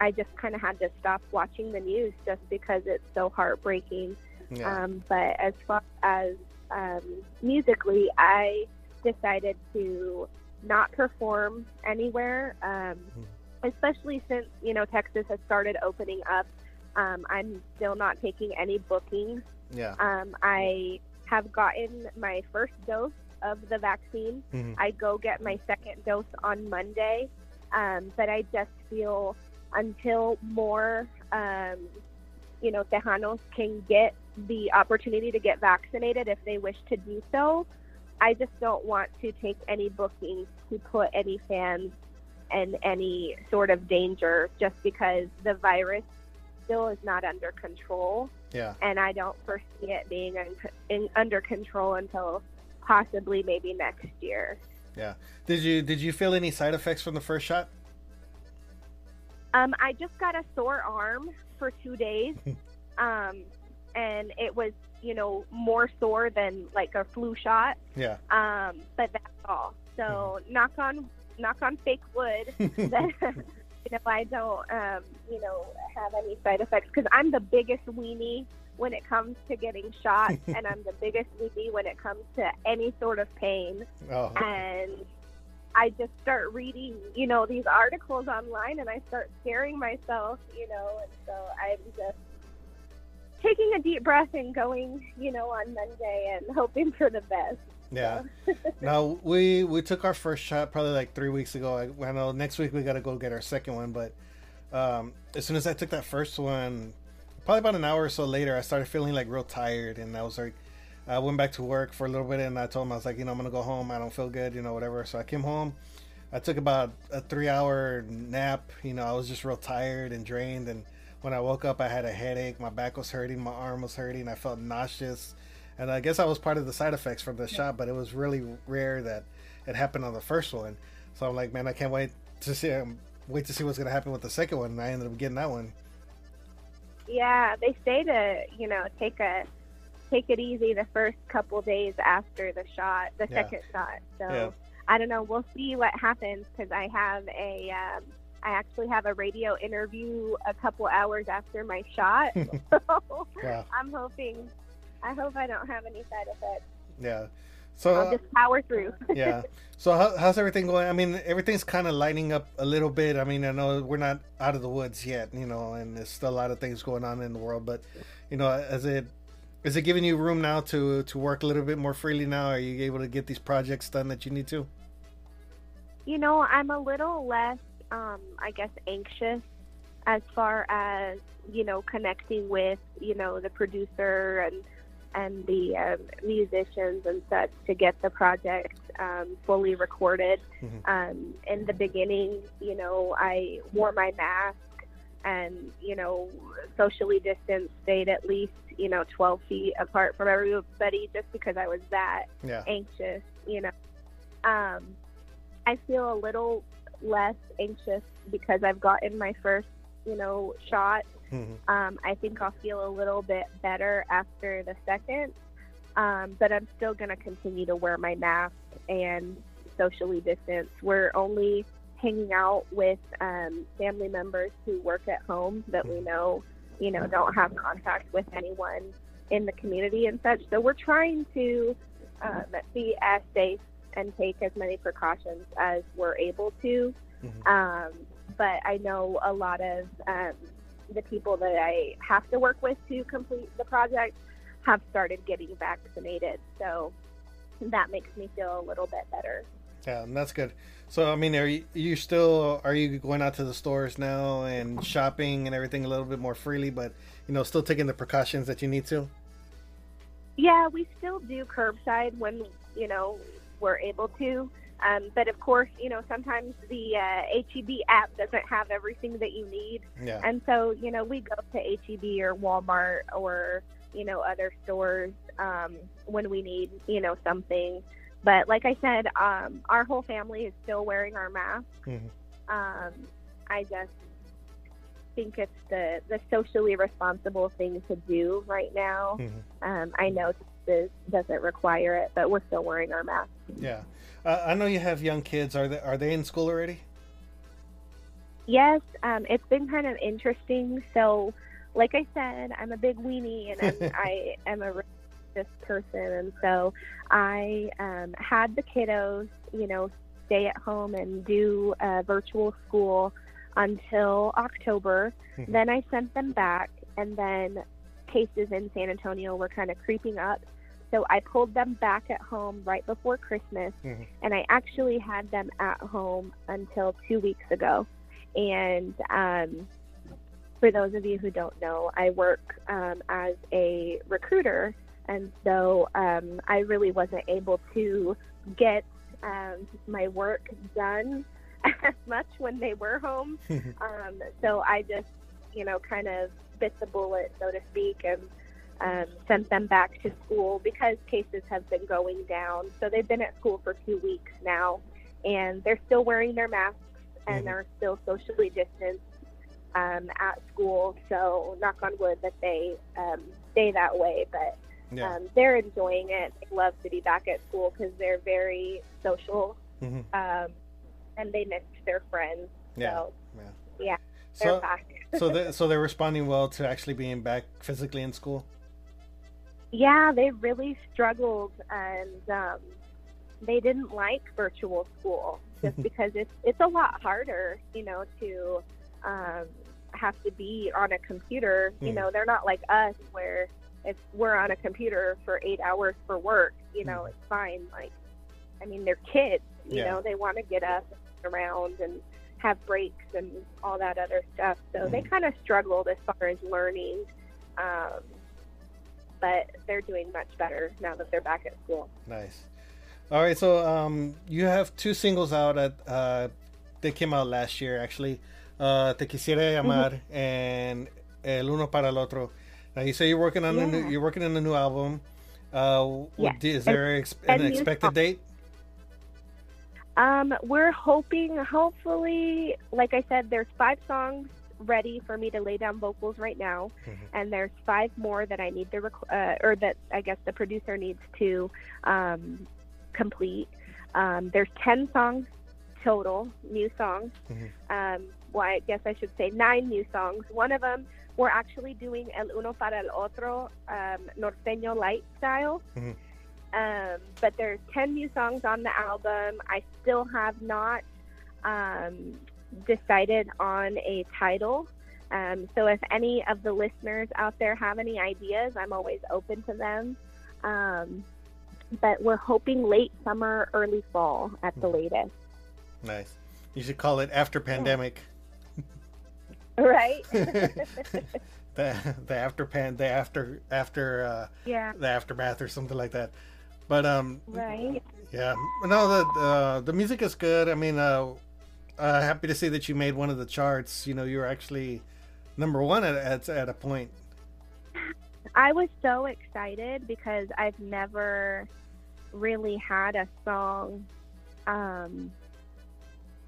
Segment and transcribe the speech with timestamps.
[0.00, 4.16] I just kind of had to stop watching the news just because it's so heartbreaking.
[4.50, 4.84] Yeah.
[4.84, 6.34] Um, but as far as
[6.70, 7.00] um,
[7.42, 8.64] musically, I
[9.04, 10.28] decided to
[10.62, 12.98] not perform anywhere, um,
[13.62, 16.46] especially since you know Texas has started opening up.
[16.96, 19.42] Um, I'm still not taking any bookings.
[19.70, 19.94] yeah.
[19.98, 23.10] Um, I have gotten my first dose
[23.42, 24.42] of the vaccine.
[24.52, 24.74] Mhm.
[24.78, 27.28] I go get my second dose on Monday,
[27.72, 29.36] um, but I just feel
[29.74, 31.78] until more, um,
[32.64, 34.14] you know, Tejanos can get
[34.48, 37.66] the opportunity to get vaccinated if they wish to do so.
[38.20, 41.92] I just don't want to take any bookings to put any fans
[42.50, 46.04] in any sort of danger just because the virus
[46.64, 48.74] still is not under control Yeah.
[48.80, 50.46] and I don't foresee it being in,
[50.88, 52.42] in, under control until
[52.80, 54.56] possibly maybe next year.
[54.96, 55.14] Yeah.
[55.46, 57.68] Did you did you feel any side effects from the first shot?
[59.52, 61.30] Um, I just got a sore arm
[61.64, 62.34] for two days,
[62.98, 63.38] um,
[63.94, 67.78] and it was you know more sore than like a flu shot.
[67.96, 68.16] Yeah.
[68.30, 69.72] Um, but that's all.
[69.96, 75.64] So knock on knock on fake wood that you know I don't um, you know
[75.96, 78.44] have any side effects because I'm the biggest weenie
[78.76, 82.50] when it comes to getting shot, and I'm the biggest weenie when it comes to
[82.66, 83.86] any sort of pain.
[84.10, 84.32] oh.
[84.36, 84.90] And
[85.74, 90.68] I just start reading, you know, these articles online, and I start scaring myself, you
[90.68, 92.18] know, and so I'm just
[93.42, 97.58] taking a deep breath and going, you know, on Monday and hoping for the best.
[97.90, 98.22] Yeah.
[98.80, 101.76] now we we took our first shot probably like three weeks ago.
[101.76, 104.12] I, I know next week we got to go get our second one, but
[104.72, 106.92] um, as soon as I took that first one,
[107.44, 110.22] probably about an hour or so later, I started feeling like real tired, and I
[110.22, 110.54] was like,
[111.06, 113.04] I went back to work for a little bit, and I told him I was
[113.04, 113.90] like, you know, I'm gonna go home.
[113.90, 115.04] I don't feel good, you know, whatever.
[115.04, 115.74] So I came home.
[116.32, 118.72] I took about a three hour nap.
[118.82, 120.68] You know, I was just real tired and drained.
[120.68, 120.84] And
[121.20, 122.58] when I woke up, I had a headache.
[122.58, 123.38] My back was hurting.
[123.38, 124.28] My arm was hurting.
[124.28, 125.34] I felt nauseous.
[125.78, 127.92] And I guess I was part of the side effects from the shot, but it
[127.92, 129.24] was really rare that
[129.66, 130.76] it happened on the first one.
[131.14, 132.72] So I'm like, man, I can't wait to see.
[132.72, 134.70] Um, wait to see what's gonna happen with the second one.
[134.72, 135.72] And I ended up getting that one.
[137.06, 139.44] Yeah, they say to you know take a
[140.10, 143.42] take it easy the first couple days after the shot, the Yeah.
[143.42, 143.98] second shot.
[144.18, 144.50] So Yeah.
[144.86, 145.22] I don't know.
[145.22, 148.02] We'll see what happens because I have a um,
[148.42, 152.32] I actually have a radio interview a couple hours after my shot.
[152.70, 153.64] so Wow.
[153.72, 154.48] I'm hoping.
[155.02, 156.64] I hope I don't have any side effects.
[157.00, 157.26] Yeah.
[157.76, 158.92] So I'll just power through.
[159.14, 159.42] yeah.
[159.78, 160.86] So how, how's everything going?
[160.86, 163.16] I mean, everything's kind of lighting up a little bit.
[163.16, 166.08] I mean, I know we're not out of the woods yet, you know, and there's
[166.08, 167.66] still a lot of things going on in the world.
[167.66, 167.82] But
[168.30, 169.06] you know, as it
[169.64, 172.48] is it giving you room now to to work a little bit more freely now?
[172.48, 174.66] Are you able to get these projects done that you need to?
[176.06, 177.58] you know, I'm a little less,
[177.90, 179.42] um, I guess, anxious
[180.06, 181.18] as far as
[181.50, 184.62] you know connecting with you know the producer and
[185.14, 190.40] and the um, musicians and such to get the project um, fully recorded.
[190.62, 190.88] Mhm.
[190.88, 194.56] Um, in the beginning, you know, I wore my mask
[195.24, 196.28] and you know
[196.76, 201.66] socially distanced, stayed at least you know 12 feet apart from everybody, just because I
[201.66, 202.62] was that Yeah.
[202.66, 203.70] anxious, you know.
[204.44, 204.96] Um,
[205.66, 206.62] I feel a little
[207.02, 209.68] less anxious because I've gotten my first,
[210.06, 211.04] you know, shot.
[211.30, 211.58] Mhm.
[211.68, 215.32] Um, I think I'll feel a little bit better after the second,
[215.96, 218.54] um, but I'm still going to continue to wear my mask
[218.88, 219.42] and
[219.78, 220.68] socially distance.
[220.82, 221.64] We're only
[222.04, 226.44] hanging out with um, family members who work at home that we know,
[226.78, 228.82] you know, don't have contact with anyone
[229.30, 230.42] in the community and such.
[230.50, 231.74] So we're trying to
[232.20, 232.44] um,
[232.74, 233.60] be as safe
[233.94, 236.94] and take as many precautions as we're able to.
[237.24, 237.46] Mhm.
[237.46, 237.92] Um,
[238.36, 240.34] but I know a lot of um,
[240.94, 244.14] the people that I have to work with to complete the project
[244.66, 246.38] have started getting vaccinated.
[246.58, 246.92] So
[247.60, 249.44] that makes me feel a little bit better.
[249.86, 250.52] Yeah, and that's good.
[250.88, 254.44] So, I mean, are you, you still are you going out to the stores now
[254.44, 256.92] and shopping and everything a little bit more freely, but
[257.26, 259.08] you know, still taking the precautions that you need to?
[260.36, 262.44] Yeah, we still do curbside when
[262.76, 263.18] you know
[263.60, 264.50] we're able to.
[264.86, 269.32] Um, but of course, you know sometimes the uh, HEB app doesn't have everything that
[269.32, 270.20] you need, Yeah.
[270.22, 273.62] and so you know we go to HEB or Walmart or
[273.94, 277.82] you know other stores um, when we need you know something.
[278.24, 281.66] But like I said, um, our whole family is still wearing our masks.
[281.86, 282.10] Mhm.
[282.48, 282.92] Um,
[283.48, 283.90] I just
[285.14, 289.18] think it's the the socially responsible thing to do right now.
[289.20, 289.42] Mhm.
[289.62, 290.32] Um, I know
[290.66, 293.30] this doesn't require it, but we're still wearing our masks.
[293.56, 293.82] Yeah.
[294.24, 295.54] Uh, I know you have young kids.
[295.54, 296.80] Are they are they in school already?
[298.46, 300.82] Yes, um, it's been kind of interesting.
[300.92, 301.32] So,
[301.74, 304.72] like I said, I'm a big weenie and I'm, I am a
[305.34, 306.72] religious person, and so
[307.10, 309.90] I um, had the kiddos, you know,
[310.26, 313.12] stay at home and do uh, virtual school
[313.56, 315.12] until October.
[315.38, 315.52] Mhm.
[315.52, 317.62] then I sent them back, and then
[318.06, 320.40] cases in San Antonio were kind of creeping up.
[320.90, 324.06] So I pulled them back at home right before Christmas, Mhm.
[324.22, 327.86] and I actually had them at home until two weeks ago.
[328.36, 329.68] And um,
[330.60, 334.74] for those of you who don't know, I work um, as a recruiter,
[335.08, 338.16] and so um, I really wasn't able to
[338.56, 338.84] get
[339.22, 341.24] um, my work done
[341.84, 343.38] as much when they were home.
[343.80, 345.08] um, so I just,
[345.52, 348.20] you know, kind of bit the bullet, so to speak, and
[348.80, 352.64] um, sent them back to school because cases have been going down.
[352.80, 354.80] So they've been at school for two weeks now,
[355.24, 356.78] and they're still wearing their masks
[357.26, 357.48] and Mhm.
[357.48, 359.02] are still socially distanced
[359.74, 360.96] um, at school.
[361.08, 363.20] So knock on wood that they um,
[363.52, 364.58] stay that way, but
[364.92, 365.14] Yeah.
[365.16, 366.32] um, they're enjoying it.
[366.40, 370.46] They love to be back at school because they're very social hmm um,
[371.16, 372.48] and they missed their friends.
[372.76, 372.90] Yeah.
[372.94, 373.42] So Yeah.
[373.80, 373.96] yeah,
[374.40, 374.86] they're So back.
[375.14, 378.44] so they so they're responding well to actually being back physically in school.
[379.72, 382.58] Yeah, they really struggled, and um,
[383.42, 388.62] they didn't like virtual school just because it's it's a lot harder, you know, to
[389.04, 389.46] um,
[389.92, 391.72] have to be on a computer.
[391.80, 391.94] You Mhm.
[391.94, 393.48] know, they're not like us where
[393.84, 397.08] if we're on a computer for eight hours for work, you know, Mhm.
[397.10, 397.66] it's fine.
[397.72, 397.92] Like,
[398.62, 399.42] I mean, they're kids.
[399.66, 399.92] You Yeah.
[399.92, 400.86] know, they want to get up
[401.22, 402.00] and around and
[402.38, 403.30] have breaks and
[403.62, 404.58] all that other stuff.
[404.72, 405.10] So they Mhm.
[405.10, 407.04] kind of struggled as far as learning.
[407.58, 408.02] Um,
[409.20, 411.88] but they're doing much better now that they're back at school.
[412.06, 412.44] Nice.
[413.10, 416.28] All right, so um, you have two singles out at uh,
[416.80, 418.20] they came out last year actually.
[418.58, 420.88] Uh, Te quisiera llamar and
[421.24, 422.30] El uno para el otro.
[422.76, 425.00] Now you say you're working on a new, you're working on a new album.
[425.52, 426.42] Uh, Yes.
[426.42, 427.94] Is there ex- an expected songs.
[427.94, 428.20] date?
[429.96, 435.56] Um, we're hoping, hopefully, like I said, there's five songs ready for me to lay
[435.56, 436.72] down vocals right now,
[437.12, 440.32] and there's five more that I need to, rec- uh, or that I guess the
[440.32, 441.48] producer needs to
[441.84, 442.44] um,
[442.92, 443.46] complete.
[443.94, 445.26] Um, there's ten songs
[445.84, 447.12] total, new songs.
[447.70, 450.24] Um, well, I guess I should say nine new songs.
[450.32, 455.62] One of them we're actually doing El Uno para el Otro um, norteño light style.
[455.76, 455.96] Mhm.
[456.52, 459.40] Um, but there's 10 new songs on the album.
[459.48, 460.82] I still have not
[461.42, 462.18] um,
[462.66, 464.68] decided on a title.
[465.10, 469.42] Um, so if any of the listeners out there have any ideas, I'm always open
[469.42, 469.96] to them.
[470.44, 471.04] Um,
[471.80, 475.10] but we're hoping late summer, early fall at the latest.
[475.82, 476.14] Nice.
[476.54, 478.00] You should call it after pandemic.
[479.58, 480.02] Right?
[480.12, 484.72] the the after pan the after after uh, yeah.
[484.76, 486.10] the aftermath or something like that.
[486.66, 487.80] But um, Right.
[488.10, 490.48] Yeah, no, the uh, the music is good.
[490.48, 491.14] I mean, uh,
[491.78, 493.86] uh, happy to see that you made one of the charts.
[493.86, 494.82] You know, you were actually
[495.36, 496.90] number one at at, at a point.
[498.34, 501.48] I was so excited because I've never
[502.12, 503.86] really had a song
[504.46, 505.12] um,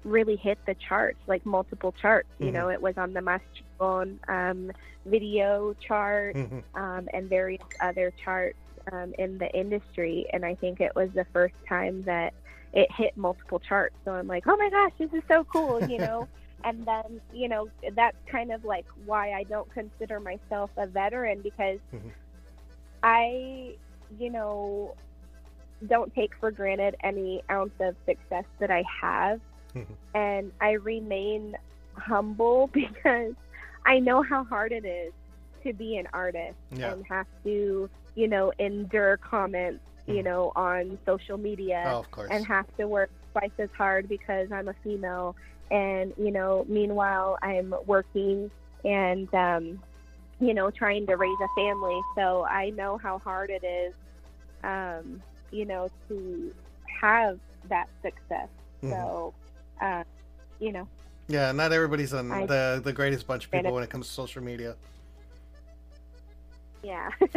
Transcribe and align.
really 0.07 0.37
hit 0.37 0.59
the 0.67 0.75
charts, 0.87 1.19
like 1.27 1.45
multiple 1.45 1.93
charts. 2.01 2.29
You 2.39 2.51
Mhm. 2.51 2.53
know, 2.53 2.69
it 2.69 2.81
was 2.81 2.95
on 2.97 3.13
the 3.13 3.21
Mas 3.21 3.41
Chingon, 3.81 4.17
um 4.29 4.71
video 5.05 5.73
chart 5.87 6.35
Mhm. 6.35 6.63
um, 6.75 7.07
and 7.13 7.29
various 7.29 7.61
other 7.81 8.11
charts 8.23 8.57
um, 8.91 9.13
in 9.17 9.37
the 9.37 9.49
industry. 9.57 10.25
And 10.33 10.45
I 10.45 10.55
think 10.55 10.79
it 10.81 10.91
was 10.95 11.09
the 11.13 11.25
first 11.33 11.55
time 11.67 12.03
that 12.05 12.33
it 12.73 12.87
hit 12.97 13.11
multiple 13.15 13.59
charts. 13.59 13.95
So 14.05 14.11
I'm 14.11 14.27
like, 14.27 14.43
oh 14.47 14.57
my 14.57 14.69
gosh, 14.69 14.93
this 14.99 15.11
is 15.17 15.23
so 15.31 15.45
cool, 15.51 15.81
you 15.81 15.99
know? 15.99 16.27
and 16.63 16.85
then, 16.85 17.21
you 17.31 17.47
know, 17.49 17.67
that's 17.95 18.17
kind 18.31 18.51
of 18.51 18.63
like 18.63 18.85
why 18.95 19.31
I 19.33 19.43
don't 19.43 19.71
consider 19.71 20.19
myself 20.19 20.71
a 20.77 20.87
veteran 20.87 21.41
because 21.43 21.79
Mhm. 21.91 22.13
I, 23.03 23.75
you 24.09 24.31
know, 24.31 24.93
don't 25.87 26.13
take 26.13 26.31
for 26.39 26.51
granted 26.51 26.95
any 27.03 27.41
ounce 27.51 27.73
of 27.81 27.95
success 28.07 28.45
that 28.59 28.71
I 28.71 28.83
have. 29.01 29.39
And 30.13 30.51
I 30.61 30.71
remain 30.71 31.53
humble 31.97 32.69
because 32.73 33.33
I 33.85 33.99
know 33.99 34.23
how 34.23 34.45
hard 34.45 34.71
it 34.71 34.85
is 34.85 35.13
to 35.63 35.73
be 35.73 35.97
an 35.97 36.05
artist 36.13 36.57
Yeah. 36.71 36.93
and 36.93 37.03
have 37.09 37.27
to, 37.45 37.89
you 38.15 38.27
know, 38.27 38.51
endure 38.59 39.17
comments, 39.27 39.83
you 40.07 40.23
Mhm. 40.23 40.23
know, 40.23 40.51
on 40.55 40.97
social 41.05 41.37
media 41.37 41.93
Oh, 41.93 41.99
of 41.99 42.11
course. 42.11 42.29
and 42.29 42.45
have 42.47 42.65
to 42.79 42.87
work 42.87 43.09
twice 43.33 43.51
as 43.59 43.69
hard 43.77 44.07
because 44.07 44.47
I'm 44.53 44.67
a 44.67 44.73
female. 44.83 45.35
And, 45.71 46.13
you 46.17 46.31
know, 46.31 46.65
meanwhile, 46.67 47.37
I'm 47.41 47.73
working 47.85 48.49
and, 48.83 49.27
um, 49.33 49.83
you 50.39 50.53
know, 50.53 50.71
trying 50.71 51.05
to 51.07 51.15
raise 51.15 51.37
a 51.41 51.49
family. 51.59 51.99
So 52.17 52.45
I 52.45 52.69
know 52.71 52.97
how 53.01 53.19
hard 53.19 53.49
it 53.49 53.65
is, 53.65 53.93
um, 54.63 55.23
you 55.51 55.65
know, 55.65 55.89
to 56.09 56.51
have 57.01 57.37
that 57.69 57.87
success. 58.03 58.49
Mhm. 58.81 58.91
So, 58.91 59.33
uh, 59.81 60.03
you 60.59 60.71
know, 60.71 60.87
Yeah, 61.27 61.51
not 61.51 61.71
everybody's 61.73 62.13
on 62.13 62.31
I- 62.31 62.45
the 62.45 62.81
the 62.83 62.93
greatest 62.93 63.27
bunch 63.27 63.45
of 63.45 63.51
people 63.51 63.73
when 63.73 63.83
it 63.83 63.89
comes 63.89 64.07
to 64.07 64.13
social 64.13 64.43
media. 64.43 64.75
yeah. 66.83 67.09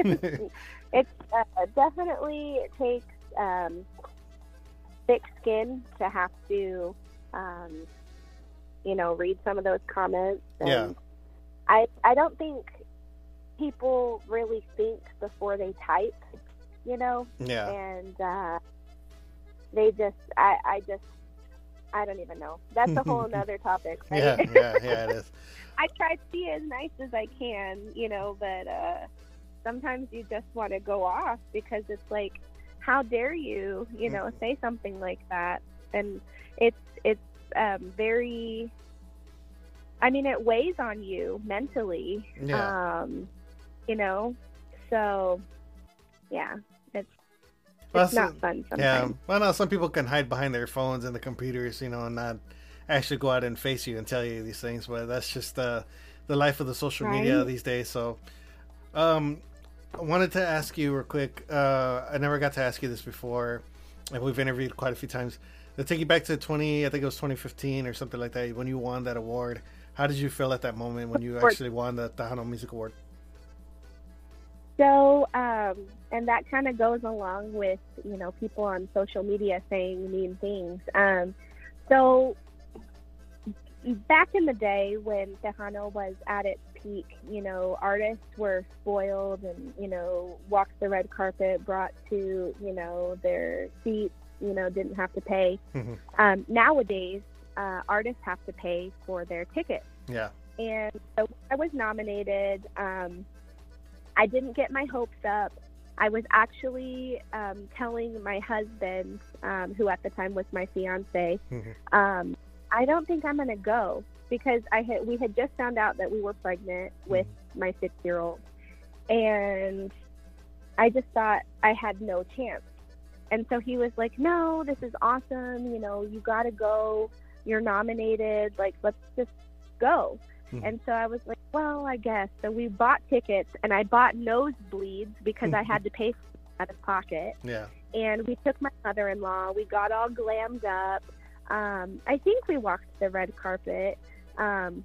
it 0.92 1.07
uh, 1.33 1.66
definitely 1.74 2.61
takes 2.79 3.07
um, 3.37 3.85
thick 5.07 5.22
skin 5.40 5.83
to 5.98 6.09
have 6.09 6.31
to, 6.48 6.94
um, 7.35 7.70
you 8.85 8.94
know, 8.94 9.14
read 9.14 9.38
some 9.44 9.59
of 9.59 9.64
those 9.64 9.81
comments. 9.87 10.42
And 10.61 10.68
Yeah. 10.68 10.88
I 11.68 11.87
I 12.05 12.14
don't 12.14 12.37
think 12.38 12.66
people 13.59 14.22
really 14.29 14.62
think 14.76 15.00
before 15.20 15.57
they 15.57 15.74
type, 15.87 16.14
you 16.85 16.96
know, 16.96 17.26
Yeah, 17.38 17.70
and 17.70 18.20
uh, 18.20 18.59
they 19.72 19.90
just 19.92 20.16
I 20.37 20.57
I 20.64 20.81
just 20.87 21.03
I 21.92 22.05
don't 22.05 22.20
even 22.20 22.38
know. 22.38 22.59
That's 22.74 22.94
a 22.96 23.03
whole 23.03 23.22
another 23.24 23.59
topic. 23.59 24.00
Right? 24.11 24.24
yeah, 24.24 24.40
yeah, 24.48 24.76
yeah. 24.83 25.05
It 25.05 25.11
is. 25.11 25.31
I 25.79 25.87
try 25.96 26.14
to 26.14 26.20
be 26.33 26.50
as 26.55 26.62
nice 26.66 26.90
as 27.03 27.12
I 27.14 27.26
can, 27.38 27.79
you 27.94 28.09
know, 28.09 28.37
but 28.38 28.66
uh, 28.66 29.07
sometimes 29.64 30.09
you 30.11 30.24
just 30.29 30.46
want 30.55 30.72
to 30.72 30.81
go 30.81 31.05
off 31.05 31.38
because 31.53 31.85
it's 31.88 32.11
like, 32.11 32.33
how 32.79 33.03
dare 33.03 33.35
you, 33.35 33.87
you 33.96 34.11
know, 34.11 34.31
say 34.40 34.57
something 34.61 35.00
like 35.00 35.20
that? 35.31 35.62
And 35.92 36.20
it's 36.57 36.76
it's 37.05 37.20
um, 37.57 37.92
very. 37.96 38.70
I 40.03 40.11
mean, 40.11 40.26
it 40.26 40.42
weighs 40.44 40.74
on 40.79 41.03
you 41.03 41.40
mentally. 41.44 42.26
Yeah. 42.40 42.72
Um, 43.03 43.29
you 43.87 43.96
know, 43.96 44.35
so 44.90 45.40
yeah, 46.31 46.57
Well, 47.92 48.05
it's 48.05 48.14
not 48.14 48.37
fun 48.37 48.64
Yeah. 48.76 49.09
Well, 49.26 49.40
no, 49.40 49.53
some 49.53 49.68
people 49.68 49.88
can 49.88 50.07
hide 50.07 50.29
behind 50.29 50.55
their 50.55 50.66
phones 50.66 51.05
and 51.05 51.14
the 51.14 51.18
computers, 51.20 51.83
you 51.83 51.88
know, 51.88 52.07
and 52.07 52.14
not 52.14 52.37
actually 52.88 53.18
go 53.18 53.31
out 53.31 53.44
and 53.44 53.59
face 53.59 53.87
you 53.87 53.98
and 53.98 54.07
tell 54.07 54.24
you 54.24 54.42
these 54.42 54.61
things. 54.61 54.87
But 54.87 55.07
that's 55.07 55.33
just 55.33 55.59
uh, 55.59 55.83
the 56.26 56.37
life 56.37 56.61
of 56.61 56.66
the 56.66 56.74
social 56.74 57.09
media 57.09 57.44
these 57.44 57.62
days. 57.62 57.88
So, 57.88 58.18
um, 58.94 59.40
I 59.98 60.03
wanted 60.03 60.33
to 60.33 60.46
ask 60.46 60.79
you 60.79 60.94
real 60.94 61.05
quick. 61.05 61.44
Uh, 61.50 62.03
I 62.11 62.18
never 62.18 62.38
got 62.38 62.53
to 62.55 62.61
ask 62.61 62.83
you 62.83 62.88
this 62.88 63.03
before, 63.03 63.62
and 64.12 64.22
we've 64.22 64.38
interviewed 64.38 64.76
quite 64.76 64.92
a 64.92 64.96
few 64.96 65.09
times. 65.09 65.38
To 65.76 65.85
take 65.85 65.98
you 65.98 66.07
back 66.07 66.24
to 66.24 66.37
20, 66.37 66.85
I 66.85 66.88
think 66.90 67.03
it 67.03 67.07
was 67.07 67.16
2015 67.16 67.87
or 67.87 67.94
something 67.94 68.20
like 68.20 68.33
that, 68.33 68.55
when 68.55 68.66
you 68.66 68.79
won 68.79 69.05
that 69.05 69.16
award. 69.16 69.62
How 69.94 70.07
did 70.07 70.16
you 70.16 70.31
feel 70.31 70.53
at 70.53 70.62
that 70.62 70.76
moment 70.76 71.11
when 71.11 71.22
you 71.22 71.38
actually 71.38 71.70
won 71.70 71.96
the 71.96 72.11
Tejano 72.11 72.46
Music 72.46 72.72
Award? 72.72 72.92
So, 74.76 75.26
um, 75.35 75.76
and 76.12 76.28
that 76.28 76.48
kind 76.50 76.66
of 76.68 76.76
goes 76.78 77.00
along 77.04 77.52
with, 77.52 77.78
you 78.04 78.16
know, 78.16 78.32
people 78.32 78.64
on 78.64 78.88
social 78.94 79.22
media 79.22 79.62
saying 79.70 80.10
mean 80.10 80.36
things. 80.40 80.80
Um, 80.94 81.34
so, 81.88 82.36
back 84.08 84.28
in 84.34 84.44
the 84.46 84.52
day 84.52 84.96
when 85.02 85.36
Tejano 85.42 85.92
was 85.92 86.14
at 86.26 86.46
its 86.46 86.60
peak, 86.74 87.06
you 87.30 87.42
know, 87.42 87.78
artists 87.80 88.22
were 88.36 88.64
spoiled 88.80 89.42
and, 89.42 89.72
you 89.78 89.88
know, 89.88 90.36
walked 90.48 90.78
the 90.80 90.88
red 90.88 91.08
carpet, 91.10 91.64
brought 91.64 91.92
to, 92.10 92.54
you 92.62 92.72
know, 92.72 93.16
their 93.22 93.68
seats, 93.82 94.14
you 94.40 94.52
know, 94.52 94.68
didn't 94.68 94.94
have 94.94 95.12
to 95.14 95.20
pay. 95.20 95.58
Mhm. 95.74 95.98
Um, 96.18 96.44
nowadays, 96.48 97.22
uh, 97.56 97.82
artists 97.88 98.20
have 98.22 98.44
to 98.46 98.52
pay 98.52 98.92
for 99.06 99.24
their 99.24 99.44
tickets 99.46 99.84
Yeah. 100.08 100.30
and 100.58 100.92
so 101.18 101.26
I 101.50 101.56
was 101.56 101.70
nominated. 101.72 102.66
Um, 102.76 103.24
I 104.16 104.26
didn't 104.26 104.54
get 104.56 104.70
my 104.70 104.84
hopes 104.84 105.24
up. 105.24 105.52
I 106.00 106.08
was 106.08 106.24
actually 106.30 107.20
um, 107.34 107.68
telling 107.76 108.20
my 108.22 108.40
husband, 108.40 109.20
um, 109.42 109.74
who 109.74 109.88
at 109.88 110.02
the 110.02 110.10
time 110.10 110.34
was 110.34 110.46
my 110.50 110.66
fiance, 110.66 111.38
Mhm. 111.52 111.74
um, 111.92 112.36
I 112.72 112.86
don't 112.86 113.06
think 113.06 113.24
I'm 113.24 113.36
going 113.36 113.48
to 113.48 113.56
go 113.56 114.02
because 114.30 114.62
I 114.72 114.82
had 114.82 115.06
we 115.06 115.16
had 115.18 115.36
just 115.36 115.52
found 115.54 115.76
out 115.76 115.98
that 115.98 116.10
we 116.10 116.20
were 116.22 116.32
pregnant 116.34 116.92
with 117.06 117.26
my 117.54 117.74
six 117.80 117.94
year 118.02 118.18
old, 118.18 118.40
and 119.10 119.92
I 120.78 120.88
just 120.88 121.08
thought 121.08 121.42
I 121.62 121.74
had 121.74 122.00
no 122.00 122.24
chance. 122.36 122.62
And 123.30 123.44
so 123.48 123.60
he 123.60 123.76
was 123.76 123.92
like, 123.96 124.18
"No, 124.18 124.64
this 124.64 124.78
is 124.82 124.94
awesome. 125.02 125.72
You 125.72 125.78
know, 125.80 126.02
you 126.02 126.20
got 126.20 126.44
to 126.44 126.50
go. 126.50 127.10
You're 127.44 127.60
nominated. 127.60 128.54
Like, 128.58 128.74
let's 128.82 128.96
just 129.16 129.30
go." 129.78 130.18
Mhm. 130.52 130.66
And 130.66 130.80
so 130.86 130.92
I 130.92 131.06
was 131.06 131.20
like, 131.26 131.38
"Well, 131.52 131.86
I 131.86 131.96
guess." 131.96 132.28
So 132.42 132.50
we 132.50 132.68
bought 132.68 133.00
tickets, 133.08 133.50
and 133.62 133.72
I 133.72 133.84
bought 133.84 134.14
nosebleeds 134.16 135.14
because 135.22 135.52
I 135.54 135.62
had 135.62 135.84
to 135.84 135.90
pay 135.90 136.12
for 136.12 136.18
out 136.60 136.70
of 136.70 136.82
pocket. 136.82 137.36
Yeah. 137.44 137.66
And 137.92 138.26
we 138.26 138.36
took 138.44 138.60
my 138.60 138.70
mother-in-law. 138.84 139.52
We 139.52 139.64
got 139.64 139.90
all 139.90 140.08
glammed 140.08 140.64
up. 140.64 141.02
Um, 141.50 142.00
I 142.06 142.18
think 142.18 142.46
we 142.46 142.56
walked 142.56 142.84
the 143.00 143.10
red 143.10 143.34
carpet, 143.36 143.98
um, 144.38 144.84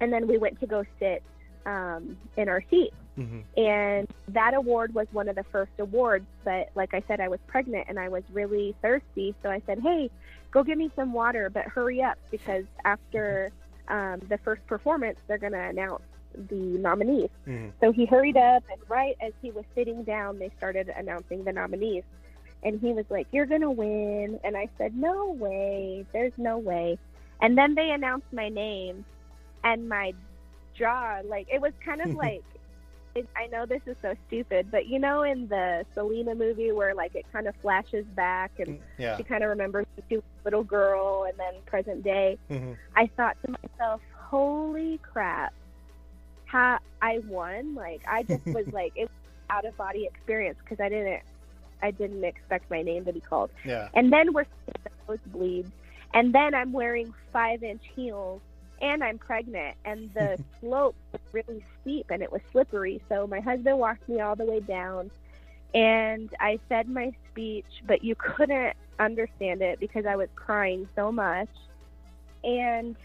and 0.00 0.12
then 0.12 0.26
we 0.26 0.36
went 0.36 0.60
to 0.60 0.66
go 0.66 0.84
sit 0.98 1.22
um, 1.64 2.16
in 2.36 2.48
our 2.48 2.62
seats. 2.70 2.94
hmm 3.16 3.40
And 3.56 4.06
that 4.28 4.52
award 4.54 4.94
was 4.94 5.06
one 5.12 5.28
of 5.28 5.36
the 5.36 5.44
first 5.44 5.72
awards. 5.78 6.26
But 6.44 6.68
like 6.74 6.92
I 6.92 7.02
said, 7.08 7.20
I 7.20 7.28
was 7.28 7.40
pregnant 7.46 7.86
and 7.88 7.98
I 7.98 8.08
was 8.10 8.22
really 8.30 8.74
thirsty. 8.82 9.34
So 9.42 9.50
I 9.50 9.62
said, 9.66 9.80
hey, 9.80 10.10
go 10.50 10.62
get 10.62 10.76
me 10.76 10.90
some 10.94 11.12
water, 11.12 11.48
but 11.48 11.64
hurry 11.66 12.02
up 12.02 12.18
because 12.30 12.64
after 12.84 13.50
um, 13.88 14.20
the 14.28 14.38
first 14.38 14.66
performance, 14.66 15.18
they're 15.26 15.38
going 15.38 15.52
to 15.52 15.58
announce 15.60 16.02
the 16.48 16.78
nominees. 16.78 17.30
hmm 17.44 17.68
So 17.80 17.92
he 17.92 18.06
hurried 18.06 18.36
up, 18.36 18.64
and 18.70 18.80
right 18.88 19.16
as 19.20 19.32
he 19.40 19.50
was 19.50 19.64
sitting 19.74 20.04
down, 20.04 20.38
they 20.38 20.50
started 20.56 20.92
announcing 20.96 21.44
the 21.44 21.52
nominees. 21.52 22.04
And 22.62 22.80
he 22.80 22.92
was 22.92 23.04
like, 23.10 23.26
You're 23.32 23.46
going 23.46 23.60
to 23.62 23.70
win. 23.70 24.40
And 24.44 24.56
I 24.56 24.68
said, 24.78 24.96
No 24.96 25.30
way. 25.30 26.04
There's 26.12 26.32
no 26.36 26.58
way. 26.58 26.98
And 27.40 27.56
then 27.56 27.74
they 27.74 27.90
announced 27.90 28.32
my 28.32 28.48
name, 28.48 29.04
and 29.62 29.88
my 29.88 30.12
jaw, 30.74 31.20
like, 31.24 31.48
it 31.52 31.60
was 31.60 31.72
kind 31.84 32.00
of 32.00 32.14
like, 32.14 32.44
it, 33.16 33.28
I 33.36 33.46
know 33.48 33.66
this 33.66 33.80
is 33.86 33.96
so 34.02 34.14
stupid, 34.26 34.68
but 34.70 34.86
you 34.86 34.98
know, 34.98 35.22
in 35.22 35.48
the 35.48 35.84
Selena 35.94 36.34
movie 36.34 36.72
where, 36.72 36.94
like, 36.94 37.14
it 37.14 37.24
kind 37.32 37.46
of 37.48 37.54
flashes 37.56 38.04
back 38.14 38.52
and 38.58 38.78
Yeah. 38.98 39.16
she 39.16 39.24
kind 39.24 39.42
of 39.42 39.50
remembers 39.50 39.86
when 39.96 40.04
she 40.08 40.16
was 40.16 40.24
a 40.42 40.44
little 40.44 40.64
girl 40.64 41.24
and 41.28 41.36
then 41.38 41.54
present 41.66 42.02
day. 42.04 42.38
hmm 42.48 42.72
I 42.94 43.08
thought 43.16 43.36
to 43.44 43.54
myself, 43.62 44.00
"Holy 44.14 44.98
crap! 44.98 45.52
How 46.46 46.78
I 47.02 47.18
won!" 47.26 47.74
Like 47.74 48.02
I 48.08 48.22
just 48.22 48.44
was 48.54 48.66
like, 48.72 48.92
it 48.96 49.02
was 49.02 49.10
out 49.50 49.64
of 49.64 49.76
body 49.76 50.06
experience 50.06 50.58
because 50.62 50.80
I 50.80 50.88
didn't, 50.88 51.22
I 51.82 51.90
didn't 51.90 52.24
expect 52.24 52.70
my 52.70 52.82
name 52.82 53.04
to 53.04 53.12
be 53.12 53.20
called. 53.20 53.50
Yeah. 53.64 53.88
And 53.94 54.12
then 54.12 54.32
we're 54.32 54.44
seeing 54.44 54.84
the 54.84 54.90
nosebleeds, 55.38 55.70
and 56.14 56.34
then 56.34 56.54
I'm 56.54 56.72
wearing 56.72 57.12
five 57.32 57.62
inch 57.62 57.82
heels, 57.94 58.40
and 58.80 59.02
I'm 59.02 59.18
pregnant, 59.18 59.76
and 59.84 60.12
the 60.14 60.38
slope 60.60 60.96
was 61.12 61.20
really 61.32 61.64
steep 61.80 62.06
and 62.10 62.22
it 62.22 62.30
was 62.30 62.40
slippery. 62.52 63.00
So 63.08 63.26
my 63.26 63.40
husband 63.40 63.78
walked 63.78 64.08
me 64.08 64.20
all 64.20 64.36
the 64.36 64.44
way 64.44 64.60
down, 64.60 65.10
and 65.74 66.30
I 66.40 66.58
said 66.68 66.88
my 66.88 67.12
speech, 67.30 67.66
but 67.86 68.04
you 68.04 68.14
couldn't 68.14 68.76
understand 68.98 69.62
it 69.62 69.78
because 69.80 70.06
I 70.06 70.16
was 70.16 70.28
crying 70.34 70.88
so 70.94 71.12
much. 71.12 71.48
And 72.44 72.96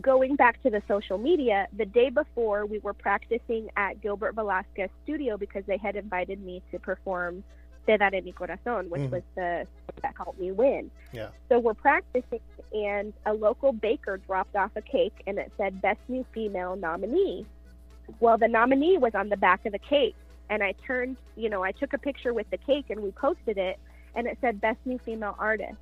going 0.00 0.36
back 0.36 0.60
to 0.62 0.70
the 0.70 0.82
social 0.88 1.18
media, 1.18 1.68
the 1.72 1.86
day 1.86 2.10
before 2.10 2.66
we 2.66 2.78
were 2.78 2.94
practicing 2.94 3.70
at 3.76 4.00
Gilbert 4.00 4.34
Velasquez 4.34 4.90
studio 5.04 5.36
because 5.36 5.64
they 5.66 5.76
had 5.76 5.96
invited 5.96 6.42
me 6.42 6.62
to 6.72 6.78
perform 6.78 7.44
Te 7.86 7.98
Daré 7.98 8.22
Mi 8.24 8.32
Corazón, 8.32 8.88
which 8.88 9.02
Mhm. 9.02 9.10
was 9.10 9.22
the 9.34 9.66
that 10.02 10.14
helped 10.16 10.40
me 10.40 10.50
win. 10.52 10.90
Yeah. 11.12 11.28
So 11.48 11.58
we're 11.58 11.74
practicing, 11.74 12.40
and 12.72 13.12
a 13.24 13.32
local 13.32 13.72
baker 13.72 14.18
dropped 14.18 14.56
off 14.56 14.72
a 14.76 14.82
cake, 14.82 15.22
and 15.26 15.38
it 15.38 15.52
said 15.56 15.80
"Best 15.80 16.00
New 16.08 16.24
Female 16.32 16.76
Nominee." 16.76 17.46
Well, 18.20 18.36
the 18.36 18.48
nominee 18.48 18.98
was 18.98 19.14
on 19.14 19.28
the 19.28 19.36
back 19.36 19.64
of 19.64 19.72
the 19.72 19.78
cake, 19.78 20.16
and 20.50 20.62
I 20.62 20.72
turned, 20.86 21.16
you 21.36 21.48
know, 21.48 21.62
I 21.62 21.72
took 21.72 21.92
a 21.92 21.98
picture 21.98 22.34
with 22.34 22.50
the 22.50 22.58
cake, 22.58 22.90
and 22.90 23.02
we 23.02 23.12
posted 23.12 23.56
it, 23.56 23.78
and 24.14 24.26
it 24.26 24.38
said 24.40 24.60
"Best 24.60 24.78
New 24.84 24.98
Female 24.98 25.36
Artist." 25.38 25.78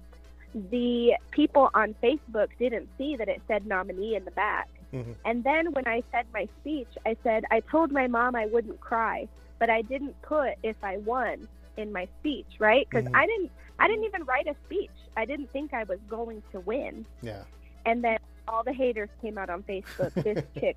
The 0.54 1.14
people 1.30 1.70
on 1.74 1.94
Facebook 2.02 2.48
didn't 2.58 2.88
see 2.98 3.16
that 3.16 3.28
it 3.28 3.40
said 3.48 3.66
nominee 3.66 4.14
in 4.14 4.24
the 4.24 4.30
back. 4.32 4.68
Mhm. 4.92 5.14
And 5.24 5.42
then 5.42 5.72
when 5.72 5.86
I 5.86 6.02
said 6.12 6.26
my 6.34 6.46
speech, 6.60 6.88
I 7.06 7.16
said 7.22 7.44
I 7.50 7.60
told 7.60 7.90
my 7.90 8.06
mom 8.06 8.36
I 8.36 8.46
wouldn't 8.46 8.78
cry, 8.80 9.26
but 9.58 9.70
I 9.70 9.80
didn't 9.82 10.20
put 10.22 10.54
if 10.62 10.76
I 10.84 10.98
won 10.98 11.48
in 11.76 11.92
my 11.92 12.06
speech, 12.20 12.46
right? 12.58 12.86
Because 12.88 13.06
Mhm. 13.06 13.16
I 13.16 13.26
didn't 13.26 13.50
I 13.78 13.88
didn't 13.88 14.04
even 14.04 14.24
write 14.24 14.46
a 14.46 14.54
speech. 14.66 14.90
I 15.16 15.24
didn't 15.24 15.50
think 15.50 15.74
I 15.74 15.82
was 15.84 15.98
going 16.08 16.42
to 16.52 16.60
win. 16.60 17.04
Yeah. 17.20 17.42
And 17.84 18.04
then 18.04 18.18
all 18.46 18.62
the 18.62 18.72
haters 18.72 19.08
came 19.20 19.38
out 19.38 19.50
on 19.50 19.62
Facebook. 19.64 20.12
This 20.22 20.44
chick, 20.60 20.76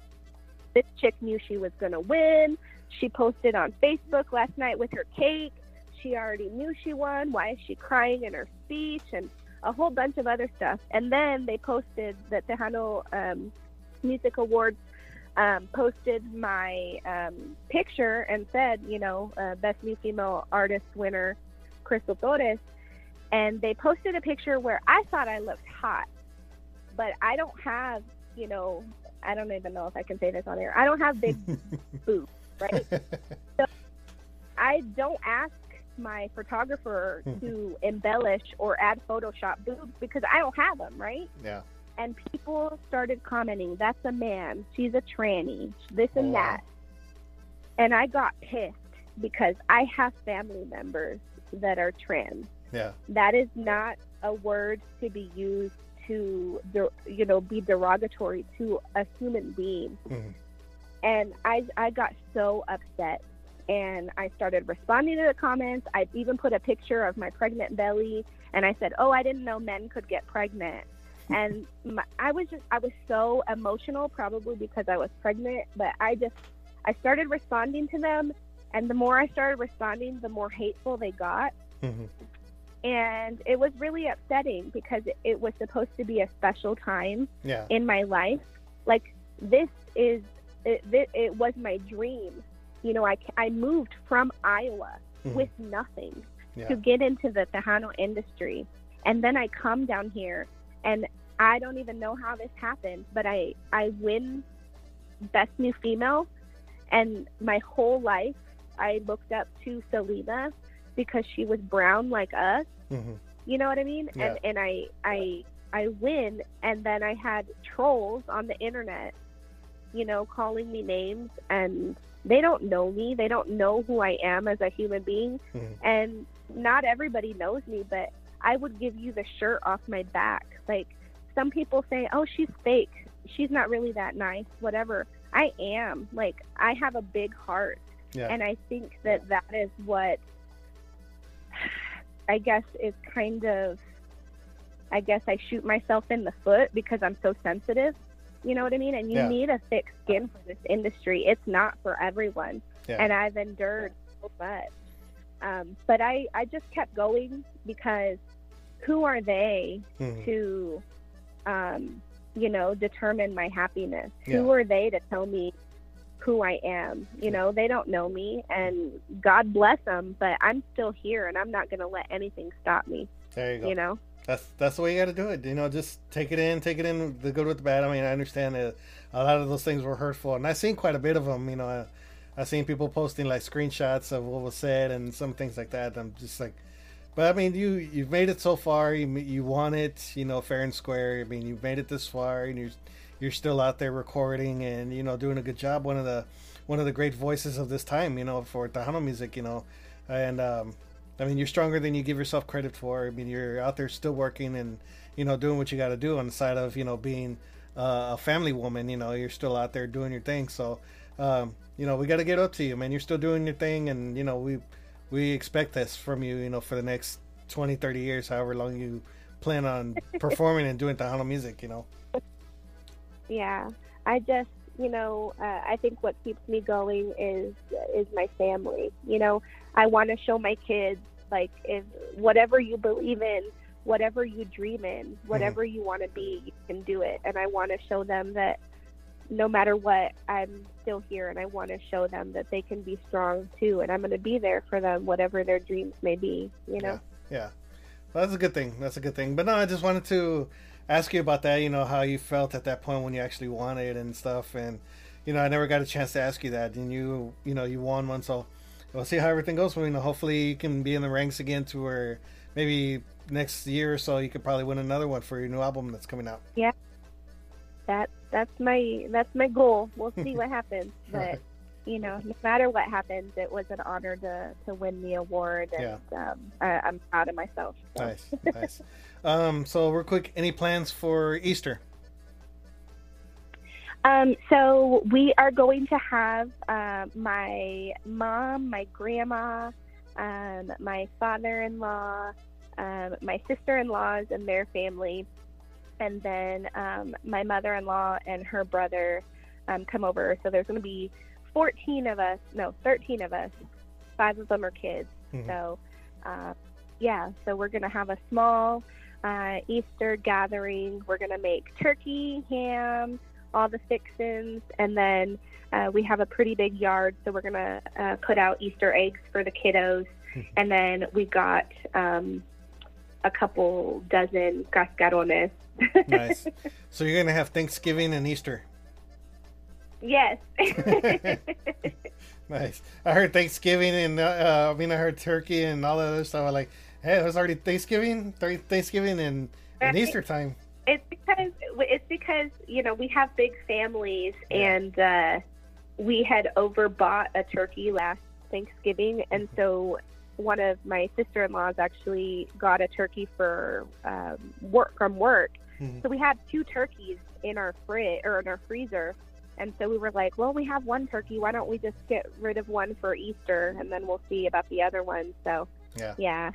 this 0.73 0.85
chick 0.99 1.13
knew 1.21 1.37
she 1.47 1.57
was 1.57 1.71
going 1.79 1.91
to 1.91 1.99
win. 1.99 2.57
She 2.89 3.09
posted 3.09 3.53
on 3.53 3.73
Facebook 3.83 4.31
last 4.31 4.57
night 4.57 4.79
with 4.79 4.91
her 4.93 5.05
cake. 5.15 5.53
She 6.01 6.15
already 6.15 6.49
knew 6.49 6.73
she 6.83 6.93
won. 6.93 7.31
Why 7.31 7.51
is 7.51 7.59
she 7.67 7.75
crying 7.75 8.23
in 8.23 8.33
her 8.33 8.47
speech? 8.65 9.03
And 9.13 9.29
a 9.61 9.71
whole 9.71 9.89
bunch 9.91 10.17
of 10.17 10.25
other 10.25 10.49
stuff. 10.55 10.79
And 10.91 11.11
then 11.11 11.45
they 11.45 11.57
posted 11.57 12.15
the 12.31 12.41
Tejano 12.49 13.03
um, 13.13 13.51
Music 14.01 14.37
Awards. 14.37 14.77
Um, 15.37 15.67
posted 15.73 16.33
my 16.33 17.01
um, 17.05 17.57
picture 17.67 18.21
and 18.21 18.45
said, 18.53 18.79
you 18.87 18.99
know, 18.99 19.33
uh, 19.35 19.55
best 19.55 19.83
new 19.83 19.97
female 20.01 20.47
artist 20.49 20.85
winner, 20.95 21.35
Crystal 21.83 22.15
Torres. 22.15 22.59
And 23.33 23.59
they 23.59 23.73
posted 23.73 24.15
a 24.15 24.21
picture 24.21 24.61
where 24.61 24.79
I 24.87 25.03
thought 25.11 25.27
I 25.27 25.39
looked 25.39 25.67
hot 25.67 26.07
but 26.95 27.13
I 27.21 27.35
don't 27.35 27.59
have, 27.61 28.03
you 28.35 28.47
know, 28.47 28.83
I 29.23 29.35
don't 29.35 29.51
even 29.51 29.73
know 29.73 29.87
if 29.87 29.97
I 29.97 30.03
can 30.03 30.19
say 30.19 30.31
this 30.31 30.43
on 30.47 30.59
air. 30.59 30.73
I 30.77 30.85
don't 30.85 30.99
have 30.99 31.19
big 31.19 31.37
boobs, 32.05 32.27
right? 32.59 32.85
So 33.57 33.65
I 34.57 34.81
don't 34.95 35.19
ask 35.25 35.51
my 35.97 36.29
photographer 36.35 37.23
to 37.41 37.77
embellish 37.81 38.43
or 38.57 38.79
add 38.79 38.99
Photoshop 39.09 39.55
boobs 39.65 39.91
because 39.99 40.23
I 40.31 40.39
don't 40.39 40.55
have 40.55 40.77
them, 40.77 40.93
right? 40.97 41.29
Yeah. 41.43 41.61
And 41.97 42.15
people 42.31 42.77
started 42.87 43.23
commenting, 43.23 43.75
"That's 43.77 44.03
a 44.05 44.11
man. 44.11 44.65
She's 44.75 44.93
a 44.93 45.01
tranny. 45.01 45.73
This 45.91 46.09
and 46.15 46.33
that." 46.35 46.61
And 47.77 47.93
I 47.93 48.07
got 48.07 48.33
pissed 48.41 48.75
because 49.21 49.55
I 49.69 49.83
have 49.95 50.13
family 50.25 50.65
members 50.65 51.19
that 51.53 51.77
are 51.77 51.91
trans 51.91 52.47
Yeah. 52.71 52.91
that 53.09 53.33
is 53.33 53.47
not 53.55 53.97
a 54.23 54.33
word 54.33 54.81
to 54.99 55.09
be 55.09 55.31
used 55.35 55.73
to 56.07 56.59
you 57.07 57.25
know 57.25 57.39
be 57.41 57.61
derogatory 57.61 58.43
to 58.57 58.79
a 58.95 59.05
human 59.17 59.51
being 59.51 59.97
Mhm. 60.09 60.33
and 61.03 61.33
i 61.45 61.63
i 61.77 61.89
got 61.89 62.13
so 62.33 62.63
upset 62.67 63.21
and 63.69 64.11
i 64.17 64.29
started 64.35 64.67
responding 64.67 65.17
to 65.17 65.23
the 65.23 65.33
comments 65.33 65.87
i 65.93 66.07
even 66.13 66.37
put 66.37 66.51
a 66.53 66.59
picture 66.59 67.05
of 67.05 67.15
my 67.17 67.29
pregnant 67.29 67.75
belly 67.75 68.25
and 68.53 68.65
i 68.65 68.75
said 68.79 68.93
oh 68.99 69.11
i 69.11 69.23
didn't 69.23 69.43
know 69.43 69.59
men 69.59 69.87
could 69.89 70.07
get 70.07 70.25
pregnant 70.27 70.85
and 71.29 71.65
my, 71.83 72.03
i 72.19 72.31
was 72.31 72.47
just 72.49 72.61
i 72.71 72.77
was 72.79 72.91
so 73.07 73.43
emotional 73.51 74.09
probably 74.09 74.55
because 74.55 74.85
i 74.87 74.97
was 74.97 75.09
pregnant 75.21 75.63
but 75.75 75.87
i 75.99 76.15
just 76.15 76.33
i 76.85 76.93
started 76.99 77.29
responding 77.29 77.87
to 77.87 77.99
them 77.99 78.31
and 78.73 78.89
the 78.89 78.93
more 78.93 79.19
i 79.19 79.27
started 79.27 79.57
responding 79.59 80.19
the 80.21 80.29
more 80.29 80.49
hateful 80.49 80.97
they 80.97 81.11
got 81.11 81.51
Mhm. 81.83 82.09
and 82.83 83.41
it 83.45 83.59
was 83.59 83.71
really 83.77 84.07
upsetting 84.07 84.69
because 84.73 85.01
it, 85.05 85.17
it 85.23 85.39
was 85.41 85.53
supposed 85.57 85.89
to 85.97 86.05
be 86.05 86.21
a 86.21 86.29
special 86.37 86.75
time 86.75 87.27
Yeah. 87.43 87.65
in 87.69 87.85
my 87.85 88.03
life 88.03 88.39
like 88.85 89.03
this 89.41 89.69
is 89.95 90.21
it, 90.63 90.83
it, 90.91 91.09
it 91.13 91.35
was 91.35 91.53
my 91.55 91.77
dream 91.77 92.43
you 92.83 92.93
know 92.93 93.05
I, 93.05 93.17
I 93.37 93.49
moved 93.49 93.93
from 94.07 94.31
iowa 94.43 94.97
Mhm. 95.25 95.33
with 95.33 95.49
nothing 95.57 96.23
Yeah. 96.55 96.67
to 96.69 96.75
get 96.75 97.01
into 97.01 97.31
the 97.31 97.47
tejano 97.53 97.91
industry 97.97 98.67
and 99.05 99.23
then 99.23 99.35
i 99.37 99.47
come 99.47 99.85
down 99.85 100.09
here 100.11 100.47
and 100.85 101.07
i 101.39 101.59
don't 101.59 101.77
even 101.79 101.99
know 101.99 102.15
how 102.15 102.35
this 102.37 102.51
happened 102.55 103.05
but 103.13 103.25
i 103.27 103.53
i 103.73 103.91
win 103.99 104.43
best 105.33 105.51
new 105.57 105.73
female 105.81 106.27
and 106.91 107.27
my 107.41 107.59
whole 107.59 108.01
life 108.01 108.35
i 108.79 109.01
looked 109.07 109.31
up 109.31 109.47
to 109.63 109.81
selena 109.91 110.49
because 110.95 111.25
she 111.35 111.45
was 111.45 111.59
brown 111.61 112.09
like 112.09 112.33
us 112.33 112.65
Mhm. 112.91 113.19
you 113.45 113.57
know 113.57 113.67
what 113.67 113.79
I 113.79 113.83
mean? 113.83 114.09
Yeah. 114.15 114.27
And 114.27 114.39
and 114.43 114.59
I 114.59 114.85
I 115.03 115.43
I 115.73 115.87
win 115.99 116.41
and 116.63 116.83
then 116.83 117.03
I 117.03 117.13
had 117.15 117.47
trolls 117.63 118.23
on 118.29 118.47
the 118.47 118.57
internet, 118.59 119.13
you 119.93 120.05
know, 120.05 120.25
calling 120.25 120.71
me 120.71 120.81
names 120.83 121.31
and 121.49 121.97
they 122.25 122.41
don't 122.41 122.63
know 122.63 122.91
me. 122.91 123.15
They 123.15 123.27
don't 123.27 123.51
know 123.51 123.83
who 123.83 124.01
I 124.01 124.17
am 124.23 124.47
as 124.47 124.61
a 124.61 124.69
human 124.69 125.03
being. 125.03 125.39
Mhm. 125.55 125.77
And 125.83 126.25
not 126.53 126.83
everybody 126.85 127.33
knows 127.33 127.61
me, 127.67 127.83
but 127.89 128.09
I 128.45 128.55
would 128.55 128.79
give 128.79 128.95
you 128.95 129.11
the 129.11 129.25
shirt 129.39 129.59
off 129.65 129.81
my 129.87 130.03
back. 130.03 130.45
Like 130.69 130.87
some 131.33 131.49
people 131.51 131.83
say, 131.89 132.07
"Oh, 132.13 132.23
she's 132.25 132.47
fake. 132.63 133.07
She's 133.27 133.49
not 133.49 133.69
really 133.69 133.91
that 133.93 134.15
nice." 134.15 134.45
Whatever. 134.61 135.07
I 135.33 135.51
am. 135.59 136.07
Like 136.13 136.45
I 136.55 136.73
have 136.75 136.95
a 136.95 137.01
big 137.01 137.33
heart. 137.35 137.79
Yeah. 138.13 138.27
And 138.29 138.41
I 138.41 138.55
think 138.69 138.97
that 139.03 139.27
that 139.27 139.43
is 139.53 139.69
what 139.85 140.19
I 142.29 142.37
guess 142.37 142.63
is 142.81 142.93
kind 143.13 143.43
of 143.43 143.77
I 144.91 144.99
guess 145.01 145.21
I 145.27 145.37
shoot 145.49 145.65
myself 145.65 146.05
in 146.09 146.23
the 146.23 146.31
foot 146.43 146.69
because 146.73 146.99
I'm 147.01 147.17
so 147.21 147.33
sensitive. 147.43 147.95
You 148.43 148.53
know 148.55 148.63
what 148.63 148.73
I 148.73 148.77
mean? 148.77 148.95
And 148.95 149.11
you 149.11 149.17
Yeah. 149.17 149.27
need 149.27 149.49
a 149.49 149.57
thick 149.69 149.87
skin 150.03 150.27
for 150.29 150.37
this 150.47 150.59
industry. 150.69 151.25
It's 151.25 151.45
not 151.47 151.77
for 151.81 151.99
everyone. 152.01 152.61
Yeah. 152.87 152.97
And 153.03 153.11
I've 153.11 153.35
endured 153.35 153.91
so 154.21 154.29
much. 154.39 154.69
Um, 155.41 155.75
but 155.87 155.99
I, 156.01 156.27
I 156.33 156.45
just 156.45 156.69
kept 156.71 156.93
going 156.95 157.43
because 157.65 158.17
who 158.85 159.03
are 159.03 159.21
they 159.21 159.81
Mhm. 159.99 160.25
to, 160.25 160.83
um, 161.45 162.01
you 162.35 162.49
know, 162.49 162.75
determine 162.75 163.33
my 163.33 163.47
happiness? 163.49 164.11
Who 164.25 164.51
are 164.51 164.63
they 164.63 164.89
to 164.89 164.99
tell 165.09 165.25
me 165.25 165.53
who 166.25 166.43
I 166.43 166.59
am. 166.63 167.07
You 167.21 167.29
know, 167.29 167.51
they 167.51 167.67
don't 167.67 167.87
know 167.87 168.09
me, 168.09 168.43
and 168.49 168.91
God 169.21 169.53
bless 169.53 169.77
them, 169.85 170.15
but 170.19 170.37
I'm 170.41 170.63
still 170.73 170.91
here, 170.91 171.27
and 171.27 171.37
I'm 171.37 171.51
not 171.51 171.69
going 171.69 171.81
to 171.81 171.87
let 171.87 172.07
anything 172.09 172.51
stop 172.61 172.87
me. 172.87 173.07
There 173.35 173.53
you 173.53 173.61
go. 173.61 173.69
You 173.69 173.75
know, 173.75 173.99
That's 174.25 174.43
that's 174.57 174.75
the 174.77 174.81
way 174.81 174.95
you 174.95 174.99
got 174.99 175.05
to 175.05 175.13
do 175.13 175.29
it. 175.29 175.45
You 175.45 175.53
know, 175.53 175.69
just 175.69 175.99
take 176.09 176.31
it 176.31 176.39
in, 176.39 176.61
take 176.61 176.79
it 176.79 176.85
in, 176.87 177.19
the 177.21 177.31
good 177.31 177.45
with 177.45 177.57
the 177.57 177.63
bad. 177.63 177.83
I 177.83 177.93
mean, 177.93 178.03
I 178.03 178.11
understand 178.11 178.55
that 178.55 178.75
a 179.13 179.23
lot 179.23 179.37
of 179.37 179.49
those 179.49 179.63
things 179.63 179.83
were 179.83 179.95
hurtful, 179.95 180.33
and 180.33 180.47
I've 180.47 180.57
seen 180.57 180.75
quite 180.75 180.95
a 180.95 180.99
bit 180.99 181.15
of 181.15 181.25
them. 181.25 181.47
You 181.47 181.57
know, 181.57 181.67
I, 181.67 181.85
I've 182.41 182.47
seen 182.47 182.65
people 182.65 182.89
posting 182.89 183.27
like 183.27 183.43
screenshots 183.43 184.11
of 184.11 184.25
what 184.25 184.41
was 184.41 184.55
said 184.55 184.89
and 184.89 185.13
some 185.13 185.33
things 185.33 185.57
like 185.57 185.69
that. 185.69 185.95
I'm 185.95 186.15
just 186.19 186.39
like, 186.39 186.55
but 187.15 187.33
I 187.33 187.33
mean, 187.33 187.55
you 187.55 187.73
you've 187.75 188.11
made 188.11 188.29
it 188.29 188.41
so 188.41 188.55
far. 188.55 188.93
You 188.93 189.07
you 189.07 189.43
won 189.43 189.73
it. 189.73 190.11
You 190.15 190.25
know, 190.25 190.41
fair 190.41 190.61
and 190.61 190.73
square. 190.73 191.21
I 191.21 191.23
mean, 191.23 191.43
you've 191.43 191.63
made 191.63 191.79
it 191.79 191.87
this 191.87 192.07
far, 192.07 192.43
and 192.43 192.59
you're 192.59 192.71
you're 193.19 193.31
still 193.31 193.61
out 193.61 193.79
there 193.79 193.91
recording 193.91 194.63
and 194.63 194.93
you 194.93 195.01
know 195.01 195.15
doing 195.15 195.37
a 195.37 195.41
good 195.41 195.57
job. 195.57 195.85
One 195.85 195.97
of 195.97 196.05
the 196.05 196.25
one 196.67 196.79
of 196.79 196.85
the 196.85 196.91
great 196.91 197.13
voices 197.13 197.57
of 197.57 197.69
this 197.69 197.85
time. 197.85 198.17
You 198.17 198.25
know, 198.25 198.41
for 198.43 198.67
Tejano 198.67 199.01
music. 199.01 199.37
You 199.37 199.43
know, 199.43 199.63
and 200.09 200.41
um, 200.41 200.73
I 201.19 201.25
mean, 201.25 201.37
you're 201.37 201.47
stronger 201.47 201.79
than 201.79 201.95
you 201.95 202.03
give 202.03 202.17
yourself 202.17 202.45
credit 202.47 202.75
for. 202.75 203.07
I 203.07 203.11
mean, 203.11 203.27
you're 203.27 203.61
out 203.61 203.77
there 203.77 203.87
still 203.87 204.13
working 204.13 204.55
and 204.55 204.77
you 205.15 205.23
know 205.23 205.37
doing 205.37 205.57
what 205.57 205.71
you 205.71 205.77
got 205.77 205.89
to 205.89 205.97
do 205.97 206.17
on 206.17 206.25
the 206.25 206.33
side 206.33 206.57
of 206.57 206.75
you 206.75 206.83
know 206.83 206.97
being 206.97 207.37
uh, 207.77 208.11
a 208.13 208.17
family 208.17 208.51
woman. 208.51 208.89
You 208.89 208.97
know, 208.97 209.13
you're 209.13 209.29
still 209.29 209.55
out 209.55 209.71
there 209.71 209.87
doing 209.87 210.11
your 210.11 210.21
thing. 210.21 210.49
So, 210.49 210.79
um, 211.17 211.55
you 211.77 211.85
know, 211.85 211.95
we 211.95 212.07
got 212.07 212.17
to 212.17 212.25
get 212.25 212.39
up 212.39 212.51
to 212.53 212.63
you, 212.65 212.75
man. 212.75 212.91
You're 212.91 212.99
still 212.99 213.17
doing 213.17 213.45
your 213.45 213.55
thing, 213.55 213.87
and 213.89 214.17
you 214.17 214.25
know 214.25 214.37
we 214.37 214.59
we 215.11 215.31
expect 215.31 215.73
this 215.73 215.95
from 215.95 216.23
you. 216.23 216.37
You 216.37 216.49
know, 216.49 216.61
for 216.61 216.75
the 216.75 216.83
next 216.83 217.19
20, 217.49 217.75
30 217.75 217.99
years, 217.99 218.27
however 218.27 218.55
long 218.55 218.79
you 218.79 219.01
plan 219.41 219.65
on 219.65 219.97
performing 220.19 220.67
and 220.67 220.79
doing 220.79 220.95
Tejano 220.95 221.25
music. 221.25 221.61
You 221.61 221.69
know. 221.69 221.85
yeah. 223.29 223.69
I 224.05 224.19
just, 224.19 224.49
you 224.77 224.89
know, 224.89 225.33
uh, 225.39 225.61
I 225.67 225.77
think 225.81 226.03
what 226.03 226.15
keeps 226.23 226.47
me 226.47 226.61
going 226.61 227.13
is 227.17 227.53
is 227.95 228.07
my 228.13 228.27
family. 228.37 228.91
You 229.07 229.19
know, 229.19 229.41
I 229.73 229.87
want 229.87 230.09
to 230.09 230.17
show 230.25 230.37
my 230.37 230.55
kids 230.67 230.99
like 231.31 231.51
if 231.63 231.83
whatever 232.15 232.59
you 232.59 232.77
believe 232.77 233.21
in, 233.21 233.43
whatever 233.83 234.25
you 234.25 234.45
dream 234.45 234.85
in, 234.85 235.17
whatever 235.27 235.63
you 235.63 235.81
want 235.81 236.01
to 236.01 236.07
be, 236.09 236.41
you 236.45 236.51
can 236.67 236.81
do 236.83 237.01
it. 237.01 237.21
And 237.23 237.37
I 237.37 237.47
want 237.47 237.71
to 237.71 237.77
show 237.87 238.03
them 238.03 238.33
that 238.33 238.59
no 239.29 239.47
matter 239.47 239.75
what, 239.75 240.11
I'm 240.27 240.65
still 240.81 241.03
here, 241.09 241.29
and 241.29 241.39
I 241.39 241.45
want 241.45 241.69
to 241.69 241.79
show 241.89 242.07
them 242.07 242.33
that 242.33 242.49
they 242.51 242.61
can 242.61 242.81
be 242.81 242.97
strong 243.07 243.49
too, 243.59 243.81
and 243.81 243.91
I'm 243.91 244.01
going 244.01 244.11
to 244.11 244.17
be 244.17 244.37
there 244.37 244.63
for 244.69 244.79
them, 244.79 245.05
whatever 245.05 245.43
their 245.43 245.59
dreams 245.59 245.93
may 246.01 246.15
be. 246.15 246.51
You 246.67 246.81
know. 246.81 246.99
Yeah, 247.29 247.37
yeah. 247.37 247.49
Well, 248.13 248.23
that's 248.23 248.35
a 248.35 248.39
good 248.39 248.53
thing. 248.53 248.75
That's 248.79 248.97
a 248.97 249.01
good 249.01 249.15
thing. 249.15 249.35
But 249.35 249.45
no, 249.45 249.55
I 249.55 249.65
just 249.65 249.83
wanted 249.83 250.05
to 250.05 250.47
ask 250.87 251.13
you 251.13 251.19
about 251.19 251.41
that. 251.41 251.57
You 251.57 251.69
know 251.69 251.85
how 251.85 252.01
you 252.01 252.17
felt 252.17 252.55
at 252.55 252.63
that 252.65 252.81
point 252.81 253.03
when 253.03 253.13
you 253.13 253.21
actually 253.21 253.49
won 253.49 253.77
it 253.77 253.97
and 253.97 254.15
stuff, 254.15 254.55
and 254.55 254.79
you 255.25 255.33
know 255.33 255.41
I 255.41 255.47
never 255.47 255.67
got 255.67 255.81
a 255.81 255.85
chance 255.85 256.13
to 256.13 256.21
ask 256.21 256.43
you 256.43 256.51
that. 256.51 256.75
And 256.75 256.91
you, 256.91 257.33
you 257.43 257.53
know, 257.53 257.65
you 257.65 257.81
won 257.81 258.07
one, 258.07 258.21
so 258.21 258.45
we'll 258.93 259.05
see 259.05 259.17
how 259.17 259.29
everything 259.29 259.55
goes. 259.55 259.75
You 259.75 259.89
know, 259.89 259.99
hopefully 259.99 260.49
you 260.49 260.55
can 260.55 260.83
be 260.83 260.95
in 260.95 261.01
the 261.01 261.09
ranks 261.09 261.39
again 261.39 261.65
to 261.65 261.83
where 261.83 262.19
maybe 262.55 263.03
next 263.29 263.67
year 263.67 263.93
or 263.93 263.97
so 263.97 264.17
you 264.17 264.29
could 264.29 264.43
probably 264.43 264.63
win 264.63 264.77
another 264.77 265.07
one 265.07 265.21
for 265.21 265.39
your 265.39 265.49
new 265.49 265.59
album 265.59 265.91
that's 265.91 266.05
coming 266.05 266.27
out. 266.27 266.41
Yeah. 266.55 266.71
That 267.87 268.09
that's 268.31 268.59
my 268.59 269.07
that's 269.09 269.33
my 269.35 269.47
goal. 269.47 269.89
We'll 269.95 270.13
see 270.23 270.35
what 270.35 270.49
happens, 270.59 270.91
but 271.11 271.39
you 271.85 271.99
know, 271.99 272.19
no 272.23 272.35
matter 272.43 272.69
what 272.69 272.89
happens, 272.89 273.31
it 273.35 273.51
was 273.51 273.65
an 273.69 273.79
honor 273.81 274.15
to 274.17 274.51
to 274.65 274.73
win 274.73 275.01
the 275.01 275.15
award, 275.15 275.69
and 275.77 275.99
um, 276.13 276.39
I, 276.61 276.79
I'm 276.83 276.99
proud 277.11 277.29
of 277.29 277.35
myself. 277.35 277.75
so. 277.97 278.05
Nice, 278.05 278.25
nice. 278.53 278.81
Um, 279.25 279.65
so 279.65 279.89
real 279.89 280.03
quick, 280.03 280.31
any 280.35 280.51
plans 280.51 280.91
for 280.91 281.37
Easter? 281.37 281.79
Um, 284.03 284.35
so 284.51 285.01
we 285.11 285.33
are 285.39 285.49
going 285.49 285.87
to 285.87 285.97
have 285.97 286.51
uh, 286.69 287.07
my 287.15 287.91
mom, 288.05 288.69
my 288.69 288.85
grandma, 288.93 289.71
um, 290.15 290.71
my 290.77 291.07
father-in-law, 291.19 292.33
um, 292.77 293.15
my 293.21 293.41
sister-in-laws 293.47 294.27
and 294.29 294.47
their 294.47 294.65
family, 294.65 295.25
and 295.99 296.21
then 296.21 296.69
um, 296.75 297.15
my 297.23 297.43
mother-in-law 297.43 298.19
and 298.25 298.45
her 298.45 298.63
brother 298.63 299.23
um, 299.67 299.85
come 299.85 300.03
over. 300.03 300.37
So 300.43 300.49
there's 300.49 300.67
going 300.67 300.79
to 300.79 300.83
be 300.83 301.11
14 301.53 302.07
of 302.07 302.19
us, 302.19 302.39
no, 302.53 302.73
13 302.83 303.21
of 303.21 303.33
us. 303.33 303.51
Five 304.17 304.37
of 304.39 304.47
them 304.47 304.63
are 304.63 304.71
kids. 304.71 305.07
Mhm. 305.33 305.47
So, 305.47 305.79
uh, 306.25 306.53
yeah, 306.99 307.31
so 307.43 307.55
we're 307.55 307.67
going 307.67 307.81
to 307.81 307.89
have 307.89 308.09
a 308.09 308.17
small 308.29 308.83
uh, 309.23 309.59
Easter 309.67 310.15
gathering. 310.17 311.01
We're 311.07 311.17
going 311.17 311.31
to 311.31 311.37
make 311.37 311.65
turkey, 311.81 312.43
ham, 312.49 313.19
all 313.55 313.69
the 313.69 313.79
fixins, 313.89 314.61
and 314.77 314.95
then 314.95 315.39
uh, 315.73 315.89
we 315.91 316.03
have 316.03 316.19
a 316.19 316.25
pretty 316.25 316.55
big 316.55 316.75
yard, 316.77 317.15
so 317.23 317.31
we're 317.31 317.41
gonna 317.41 317.81
uh, 317.97 318.15
put 318.21 318.37
out 318.37 318.61
Easter 318.61 318.93
eggs 318.93 319.19
for 319.31 319.43
the 319.43 319.51
kiddos, 319.51 320.05
and 320.57 320.69
then 320.69 321.05
we 321.13 321.25
got 321.25 321.65
um, 321.93 322.43
a 323.25 323.31
couple 323.31 324.01
dozen 324.09 324.65
cascarones. 324.71 325.51
Nice. 326.07 326.47
so 326.89 327.03
you're 327.03 327.21
gonna 327.21 327.33
have 327.35 327.49
Thanksgiving 327.49 328.13
and 328.13 328.25
Easter. 328.25 328.63
yes. 330.01 330.37
Nice. 332.47 332.81
I 333.03 333.11
heard 333.13 333.33
Thanksgiving 333.33 333.95
and 333.95 334.19
uh, 334.19 334.71
I 334.73 334.77
mean 334.77 334.91
I 334.91 334.95
heard 334.97 335.17
turkey 335.17 335.63
and 335.63 335.83
all 335.83 335.97
that 335.97 336.07
other 336.09 336.23
stuff. 336.23 336.45
I'm 336.47 336.53
like, 336.53 336.69
hey, 337.01 337.17
it 337.17 337.23
was 337.25 337.35
already 337.35 337.55
Thanksgiving, 337.55 338.33
Thanksgiving 338.33 339.19
and, 339.19 339.49
and 339.81 339.97
Easter 339.97 340.21
time. 340.21 340.55
It's 340.85 341.03
because 341.09 341.51
it's 341.79 342.05
because 342.07 342.51
you 342.67 342.83
know 342.83 342.93
we 342.93 343.07
have 343.07 343.35
big 343.35 343.53
families, 343.67 344.35
Yeah. 344.51 344.57
and 344.75 344.99
uh, 344.99 345.39
we 345.97 346.21
had 346.21 346.51
overbought 346.55 347.29
a 347.33 347.43
turkey 347.43 347.91
last 347.91 348.19
Thanksgiving, 348.51 349.23
and 349.31 349.49
so 349.55 349.97
one 350.37 350.59
of 350.59 350.77
my 350.85 351.09
sister-in-laws 351.15 351.75
actually 351.77 352.47
got 352.57 352.81
a 352.81 352.87
turkey 352.87 353.27
for 353.37 353.85
um, 354.03 354.53
work 354.61 354.97
from 354.97 355.17
work. 355.17 355.51
Mhm. 355.79 356.01
So 356.01 356.09
we 356.09 356.17
had 356.17 356.37
two 356.51 356.63
turkeys 356.63 357.17
in 357.43 357.57
our 357.57 357.73
fridge 357.85 358.21
or 358.23 358.39
in 358.39 358.47
our 358.47 358.59
freezer, 358.67 359.15
and 359.57 359.73
so 359.79 359.87
we 359.89 359.97
were 359.97 360.11
like, 360.11 360.37
well, 360.37 360.53
we 360.53 360.65
have 360.65 360.85
one 360.85 361.07
turkey. 361.07 361.39
Why 361.39 361.51
don't 361.51 361.69
we 361.69 361.77
just 361.77 361.97
get 362.09 362.25
rid 362.39 362.57
of 362.57 362.67
one 362.69 362.95
for 363.01 363.15
Easter, 363.15 363.75
and 363.79 363.91
then 363.91 364.05
we'll 364.07 364.21
see 364.29 364.47
about 364.47 364.67
the 364.69 364.81
other 364.81 365.03
one. 365.03 365.33
So 365.43 365.67
Yeah. 365.97 366.13
yeah. 366.17 366.51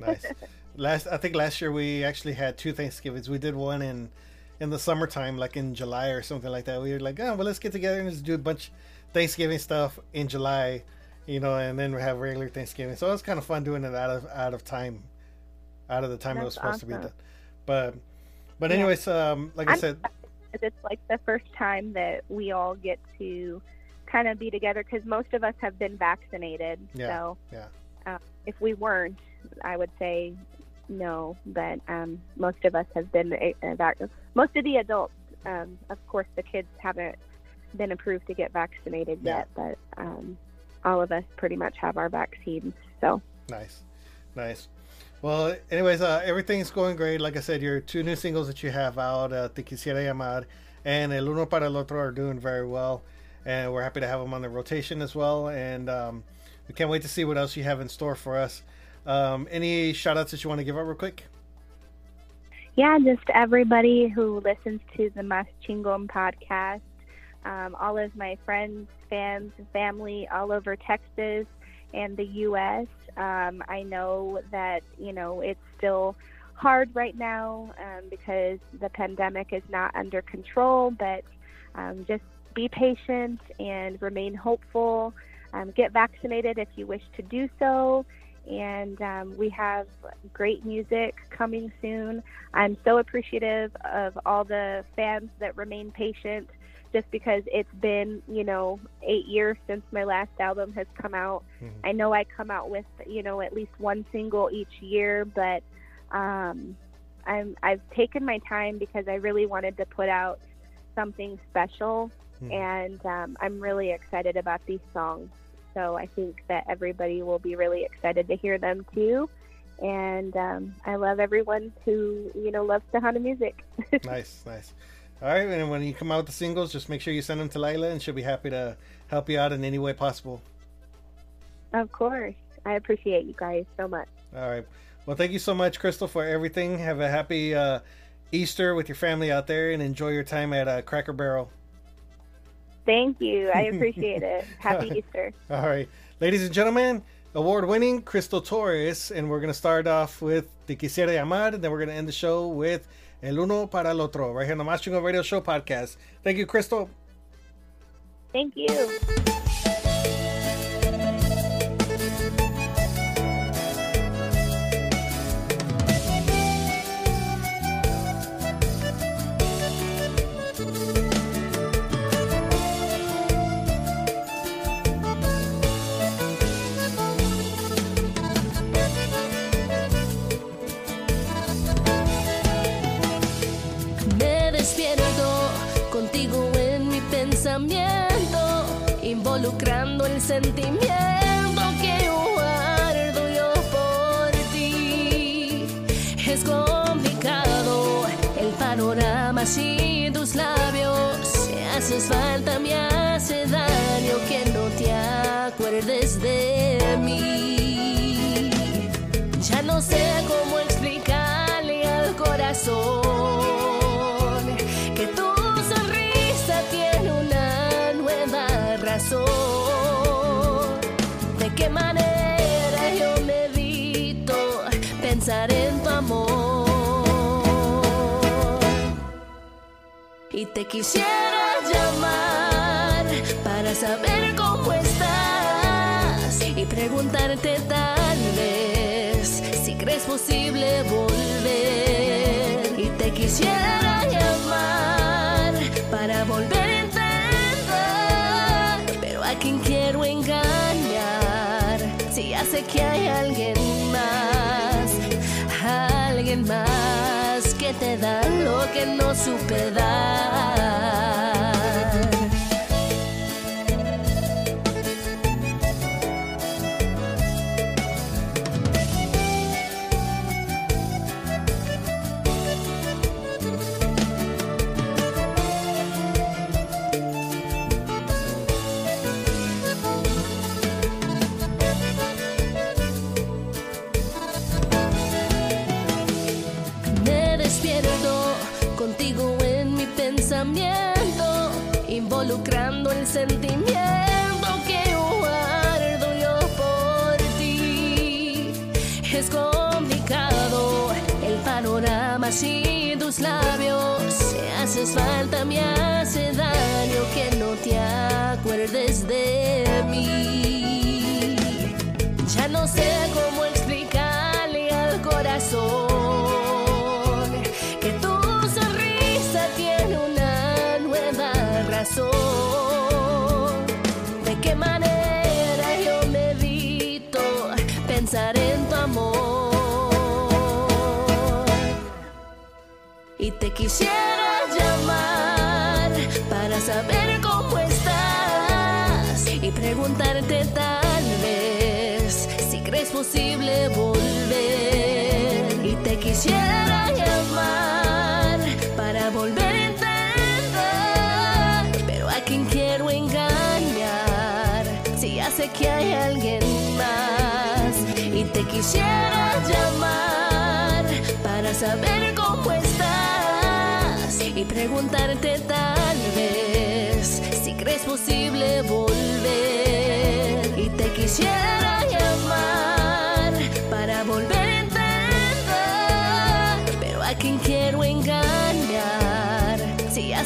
Nice. 0.00 0.26
last 0.76 1.06
I 1.06 1.16
think 1.16 1.34
last 1.36 1.60
year 1.60 1.70
we 1.72 2.04
actually 2.04 2.34
had 2.34 2.58
two 2.58 2.72
Thanksgivings. 2.72 3.28
We 3.28 3.38
did 3.38 3.54
one 3.54 3.82
in 3.82 4.10
in 4.60 4.70
the 4.70 4.78
summertime, 4.78 5.36
like 5.38 5.56
in 5.56 5.74
July 5.74 6.08
or 6.08 6.22
something 6.22 6.50
like 6.50 6.64
that. 6.66 6.82
We 6.82 6.92
were 6.92 7.00
like, 7.00 7.18
oh 7.20 7.34
well 7.34 7.46
let's 7.46 7.58
get 7.60 7.72
together 7.72 8.00
and 8.00 8.10
just 8.10 8.24
do 8.24 8.34
a 8.34 8.38
bunch 8.38 8.70
Thanksgiving 9.12 9.58
stuff 9.58 9.98
in 10.12 10.28
July, 10.28 10.84
you 11.30 11.38
know, 11.38 11.54
and 11.56 11.78
then 11.78 11.94
we 11.94 12.00
have 12.02 12.18
regular 12.18 12.48
Thanksgiving. 12.48 12.96
So 12.96 13.06
it 13.06 13.12
was 13.12 13.22
kind 13.22 13.38
of 13.38 13.44
fun 13.44 13.62
doing 13.62 13.84
it 13.84 13.94
out 13.94 14.10
of 14.10 14.26
out 14.26 14.52
of 14.52 14.64
time. 14.64 15.04
Out 15.88 16.02
of 16.04 16.10
the 16.10 16.16
time 16.16 16.38
it 16.38 16.44
was 16.44 16.56
That's 16.56 16.64
supposed 16.78 16.80
to 16.80 16.86
be 16.86 16.92
done. 16.94 17.12
But 17.66 17.94
but 18.58 18.70
Yeah. 18.70 18.76
anyways, 18.78 19.06
um 19.06 19.52
like 19.54 19.68
I 19.68 19.72
I'm- 19.72 19.80
said, 19.80 19.98
it's 20.60 20.84
like 20.84 20.98
the 21.08 21.18
first 21.24 21.44
time 21.56 21.92
that 21.92 22.24
we 22.28 22.50
all 22.50 22.74
get 22.74 22.98
to 23.18 23.62
kind 24.06 24.26
of 24.26 24.40
be 24.40 24.50
together 24.50 24.82
because 24.82 25.06
most 25.06 25.32
of 25.32 25.44
us 25.44 25.54
have 25.60 25.78
been 25.78 25.96
vaccinated. 25.96 26.80
Yeah, 26.94 27.06
So 27.08 27.36
yeah. 27.52 27.66
uh, 28.06 28.18
if 28.46 28.60
we 28.60 28.74
weren't, 28.74 29.18
I 29.62 29.76
would 29.76 29.90
say 30.00 30.34
no. 30.88 31.36
But 31.46 31.78
um, 31.86 32.20
most 32.36 32.64
of 32.64 32.74
us 32.74 32.86
have 32.96 33.12
been 33.12 33.32
uh, 33.32 33.74
vac- 33.76 33.98
most 34.34 34.56
of 34.56 34.64
the 34.64 34.78
adults. 34.78 35.14
Um, 35.46 35.78
of 35.90 36.04
course, 36.08 36.26
the 36.34 36.42
kids 36.42 36.66
haven't 36.78 37.14
been 37.76 37.92
approved 37.92 38.26
to 38.26 38.34
get 38.34 38.52
vaccinated 38.52 39.20
Yeah. 39.22 39.36
yet, 39.38 39.48
but 39.54 39.78
um, 39.96 40.36
all 40.84 41.02
of 41.02 41.12
us 41.12 41.24
pretty 41.36 41.56
much 41.56 41.76
have 41.78 41.96
our 41.96 42.08
vaccines. 42.08 42.74
So 43.00 43.20
Nice, 43.50 43.82
nice. 44.36 44.68
Well, 45.22 45.54
anyways, 45.70 46.00
uh, 46.00 46.22
everything's 46.24 46.70
going 46.70 46.96
great. 46.96 47.20
Like 47.20 47.36
I 47.36 47.40
said, 47.40 47.60
your 47.60 47.80
two 47.80 48.02
new 48.02 48.16
singles 48.16 48.46
that 48.46 48.62
you 48.62 48.70
have 48.70 48.96
out, 48.98 49.32
uh, 49.32 49.48
Te 49.48 49.62
Quisiera 49.62 50.02
Llamar 50.06 50.46
and 50.84 51.12
El 51.12 51.28
Uno 51.28 51.44
para 51.44 51.66
el 51.66 51.76
Otro, 51.76 51.98
are 51.98 52.12
doing 52.12 52.38
very 52.38 52.66
well, 52.66 53.02
and 53.44 53.72
we're 53.72 53.82
happy 53.82 54.00
to 54.00 54.06
have 54.06 54.20
them 54.20 54.32
on 54.32 54.40
the 54.40 54.48
rotation 54.48 55.02
as 55.02 55.14
well. 55.14 55.48
And 55.48 55.90
um, 55.90 56.24
we 56.68 56.74
can't 56.74 56.88
wait 56.88 57.02
to 57.02 57.08
see 57.08 57.24
what 57.24 57.36
else 57.36 57.56
you 57.56 57.64
have 57.64 57.80
in 57.80 57.88
store 57.88 58.14
for 58.14 58.38
us. 58.38 58.62
Um, 59.04 59.46
any 59.50 59.92
shout 59.92 60.16
outs 60.16 60.30
that 60.30 60.42
you 60.42 60.48
want 60.48 60.60
to 60.60 60.64
give 60.64 60.76
out 60.76 60.82
real 60.82 60.94
quick? 60.94 61.24
Yeah, 62.76 62.98
just 63.04 63.28
everybody 63.34 64.08
who 64.08 64.40
listens 64.40 64.80
to 64.96 65.10
the 65.14 65.22
Mas 65.22 65.46
Chingon 65.66 66.06
podcast, 66.06 66.80
um, 67.44 67.74
all 67.78 67.98
of 67.98 68.14
my 68.16 68.36
friends, 68.44 68.88
fans, 69.08 69.52
family 69.72 70.28
all 70.28 70.52
over 70.52 70.76
Texas 70.76 71.46
and 71.92 72.16
the 72.16 72.24
U.S. 72.24 72.86
Um, 73.16 73.62
I 73.68 73.82
know 73.82 74.40
that, 74.50 74.82
you 74.98 75.12
know, 75.12 75.40
it's 75.40 75.60
still 75.76 76.16
hard 76.54 76.94
right 76.94 77.16
now 77.16 77.72
um, 77.78 78.04
because 78.10 78.58
the 78.80 78.90
pandemic 78.90 79.52
is 79.52 79.62
not 79.70 79.94
under 79.94 80.22
control, 80.22 80.90
but 80.90 81.24
um, 81.74 82.04
just 82.06 82.22
be 82.54 82.68
patient 82.68 83.40
and 83.58 84.00
remain 84.02 84.34
hopeful. 84.34 85.14
Um, 85.52 85.72
get 85.72 85.92
vaccinated 85.92 86.58
if 86.58 86.68
you 86.76 86.86
wish 86.86 87.02
to 87.16 87.22
do 87.22 87.48
so. 87.58 88.04
And 88.48 89.00
um, 89.02 89.36
we 89.36 89.48
have 89.50 89.86
great 90.32 90.64
music 90.64 91.14
coming 91.30 91.72
soon. 91.80 92.22
I'm 92.54 92.76
so 92.84 92.98
appreciative 92.98 93.74
of 93.84 94.18
all 94.24 94.44
the 94.44 94.84
fans 94.96 95.30
that 95.38 95.56
remain 95.56 95.92
patient 95.92 96.48
just 96.92 97.10
because 97.10 97.42
it's 97.46 97.72
been, 97.80 98.22
you 98.28 98.44
know, 98.44 98.80
eight 99.02 99.26
years 99.26 99.56
since 99.66 99.82
my 99.92 100.04
last 100.04 100.30
album 100.40 100.72
has 100.72 100.86
come 100.94 101.14
out. 101.14 101.44
I 101.84 101.92
know 101.92 102.12
I 102.12 102.24
come 102.24 102.50
out 102.50 102.70
with, 102.70 102.84
you 103.06 103.22
know, 103.22 103.40
at 103.40 103.52
least 103.52 103.72
one 103.78 104.04
single 104.10 104.50
each 104.50 104.80
year, 104.80 105.24
but 105.24 105.62
um, 106.10 106.76
I'm 107.26 107.56
I've 107.62 107.80
taken 107.90 108.24
my 108.24 108.38
time 108.48 108.78
because 108.78 109.06
I 109.08 109.14
really 109.14 109.46
wanted 109.46 109.76
to 109.76 109.86
put 109.86 110.08
out 110.08 110.40
something 110.94 111.38
special, 111.50 112.10
and 112.52 113.04
um, 113.06 113.36
I'm 113.40 113.60
really 113.60 113.90
excited 113.90 114.36
about 114.36 114.60
these 114.66 114.80
songs. 114.92 115.30
So 115.74 115.96
I 115.96 116.06
think 116.06 116.42
that 116.48 116.64
everybody 116.68 117.22
will 117.22 117.38
be 117.38 117.54
really 117.54 117.84
excited 117.84 118.26
to 118.28 118.36
hear 118.36 118.58
them 118.58 118.84
too. 118.92 119.30
And 119.80 120.36
um, 120.36 120.74
I 120.84 120.96
love 120.96 121.20
everyone 121.20 121.72
who 121.84 122.30
you 122.34 122.50
know 122.50 122.64
loves 122.64 122.84
Tejano 122.92 123.20
music. 123.20 123.64
nice, 124.04 124.42
nice. 124.44 124.74
All 125.22 125.28
right, 125.28 125.46
and 125.46 125.70
when 125.70 125.82
you 125.82 125.92
come 125.92 126.10
out 126.10 126.18
with 126.18 126.26
the 126.26 126.32
singles, 126.32 126.72
just 126.72 126.88
make 126.88 127.02
sure 127.02 127.12
you 127.12 127.20
send 127.20 127.40
them 127.40 127.50
to 127.50 127.58
Lila, 127.58 127.90
and 127.90 128.00
she'll 128.00 128.14
be 128.14 128.22
happy 128.22 128.48
to 128.50 128.74
help 129.08 129.28
you 129.28 129.38
out 129.38 129.52
in 129.52 129.64
any 129.64 129.78
way 129.78 129.92
possible. 129.92 130.40
of 131.74 131.92
course, 131.92 132.34
I 132.64 132.72
appreciate 132.72 133.26
you 133.26 133.34
guys 133.36 133.66
so 133.76 133.86
much. 133.86 134.08
All 134.34 134.48
right. 134.48 134.66
Well, 135.04 135.16
thank 135.16 135.32
you 135.32 135.38
so 135.38 135.54
much, 135.54 135.78
Crystal, 135.78 136.08
for 136.08 136.24
everything. 136.24 136.78
Have 136.78 137.00
a 137.00 137.10
happy 137.10 137.54
uh, 137.54 137.80
Easter 138.32 138.74
with 138.74 138.88
your 138.88 138.96
family 138.96 139.30
out 139.30 139.46
there, 139.46 139.72
and 139.72 139.82
enjoy 139.82 140.08
your 140.10 140.24
time 140.24 140.54
at 140.54 140.68
uh, 140.68 140.80
Cracker 140.82 141.12
Barrel. 141.12 141.50
Thank 142.86 143.20
you. 143.20 143.50
I 143.54 143.62
appreciate 143.72 144.22
it. 144.22 144.46
Happy 144.58 144.88
Easter. 144.88 145.34
All 145.50 145.68
right, 145.68 145.88
ladies 146.20 146.44
and 146.44 146.54
gentlemen, 146.54 147.02
award-winning 147.34 148.02
Crystal 148.02 148.40
Torres, 148.40 149.10
and 149.10 149.28
we're 149.28 149.40
gonna 149.40 149.52
start 149.52 149.86
off 149.86 150.22
with 150.22 150.48
Te 150.66 150.76
Quisiera 150.76 151.08
Llamar, 151.14 151.52
and 151.52 151.62
then 151.62 151.70
we're 151.70 151.80
gonna 151.80 151.92
end 151.92 152.08
the 152.08 152.12
show 152.12 152.48
with 152.48 152.88
El 153.22 153.38
Uno 153.38 153.68
para 153.68 153.90
el 153.90 154.00
Otro, 154.00 154.32
right 154.32 154.46
here 154.46 154.52
on 154.52 154.58
the 154.58 154.64
Mas 154.64 154.80
Chingon 154.80 155.02
Radio 155.02 155.22
Show 155.22 155.42
podcast. 155.42 155.96
Thank 156.24 156.38
you, 156.38 156.46
Crystal. 156.46 156.88
Thank 158.32 158.54
you. 158.56 159.39
Pensamiento, 187.60 188.64
involucrando 189.02 190.06
el 190.06 190.20
sentimiento 190.20 191.62
que 191.80 192.08
guardo 192.34 193.28
yo 193.28 193.52
por 193.70 194.30
ti. 194.52 195.66
Es 196.26 196.44
complicado 196.44 198.06
el 198.38 198.48
panorama 198.58 199.44
sin 199.44 200.12
tus 200.12 200.34
labios. 200.34 201.50
Me 201.52 201.68
haces 201.70 202.04
falta, 202.04 202.58
me 202.58 202.74
hace 202.74 203.46
daño 203.46 204.16
que 204.28 204.50
no 204.52 204.64
te 204.78 204.92
acuerdes 204.92 206.20
de 206.20 206.78
mí. 207.02 208.50
Ya 209.42 209.62
no 209.62 209.80
sé 209.82 210.00
cómo 210.28 210.58
explicarle 210.58 210.69
Y 230.40 230.46
te 230.46 230.64
quisiera 230.64 231.60
llamar 231.70 233.04
para 233.44 233.74
saber 233.74 234.34
cómo 234.34 234.72
estás 234.72 236.40
y 236.56 236.64
preguntarte 236.64 237.60
tal 237.68 238.18
vez 238.36 239.42
si 239.62 239.74
crees 239.74 240.04
posible 240.04 240.82
volver. 240.84 242.74
Y 242.78 242.88
te 242.96 243.10
quisiera 243.10 244.06
llamar 244.08 245.52
para 245.90 246.24
volver 246.24 246.56
a 246.56 246.80
entender, 246.86 247.98
pero 248.98 249.22
a 249.22 249.34
quien 249.34 249.58
quiero 249.58 250.06
engañar 250.06 251.80
si 252.10 252.32
sé 252.50 252.62
que 252.62 252.80
hay 252.80 253.08
alguien 253.08 253.58
más, 253.92 254.90
alguien 255.62 256.48
más 256.48 257.19
te 257.78 257.96
da 257.96 258.20
lo 258.28 258.70
que 258.72 258.86
no 258.86 259.14
supe 259.14 259.70
dar. 259.70 260.59
Quisiera 346.00 346.90
llamar 346.92 348.40
para 348.76 349.10
volver 349.10 349.44
a 349.44 349.66
entender, 349.66 350.56
pero 351.86 352.08
a 352.08 352.20
quien 352.24 352.44
quiero 352.46 352.90
engañar 352.90 354.64
si 354.96 355.16
ya 355.16 355.30
sé 355.30 355.48
que 355.50 355.68
hay 355.68 355.92
alguien 355.92 356.42
más. 356.76 357.76
Y 357.96 358.24
te 358.24 358.42
quisiera 358.44 359.34
llamar 359.46 360.86
para 361.22 361.52
saber 361.52 362.14
cómo 362.14 362.50
estás 362.50 364.20
y 364.34 364.44
preguntarte 364.44 365.38
tal 365.40 365.98
vez 366.16 367.22
si 367.44 367.52
crees 367.54 367.82
posible 367.82 368.62
volver. 368.62 368.98
Y 370.56 370.70
te 370.70 370.92
quisiera 370.92 371.84
llamar 371.90 372.59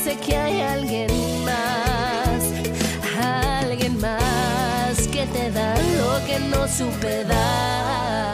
que 0.02 0.36
hay 0.36 0.60
alguien 0.60 1.08
más, 1.44 2.52
alguien 3.16 4.00
más 4.00 5.06
que 5.06 5.24
te 5.26 5.52
da 5.52 5.76
lo 5.76 6.26
que 6.26 6.40
no 6.40 6.66
supe 6.66 7.22
dar. 7.24 8.24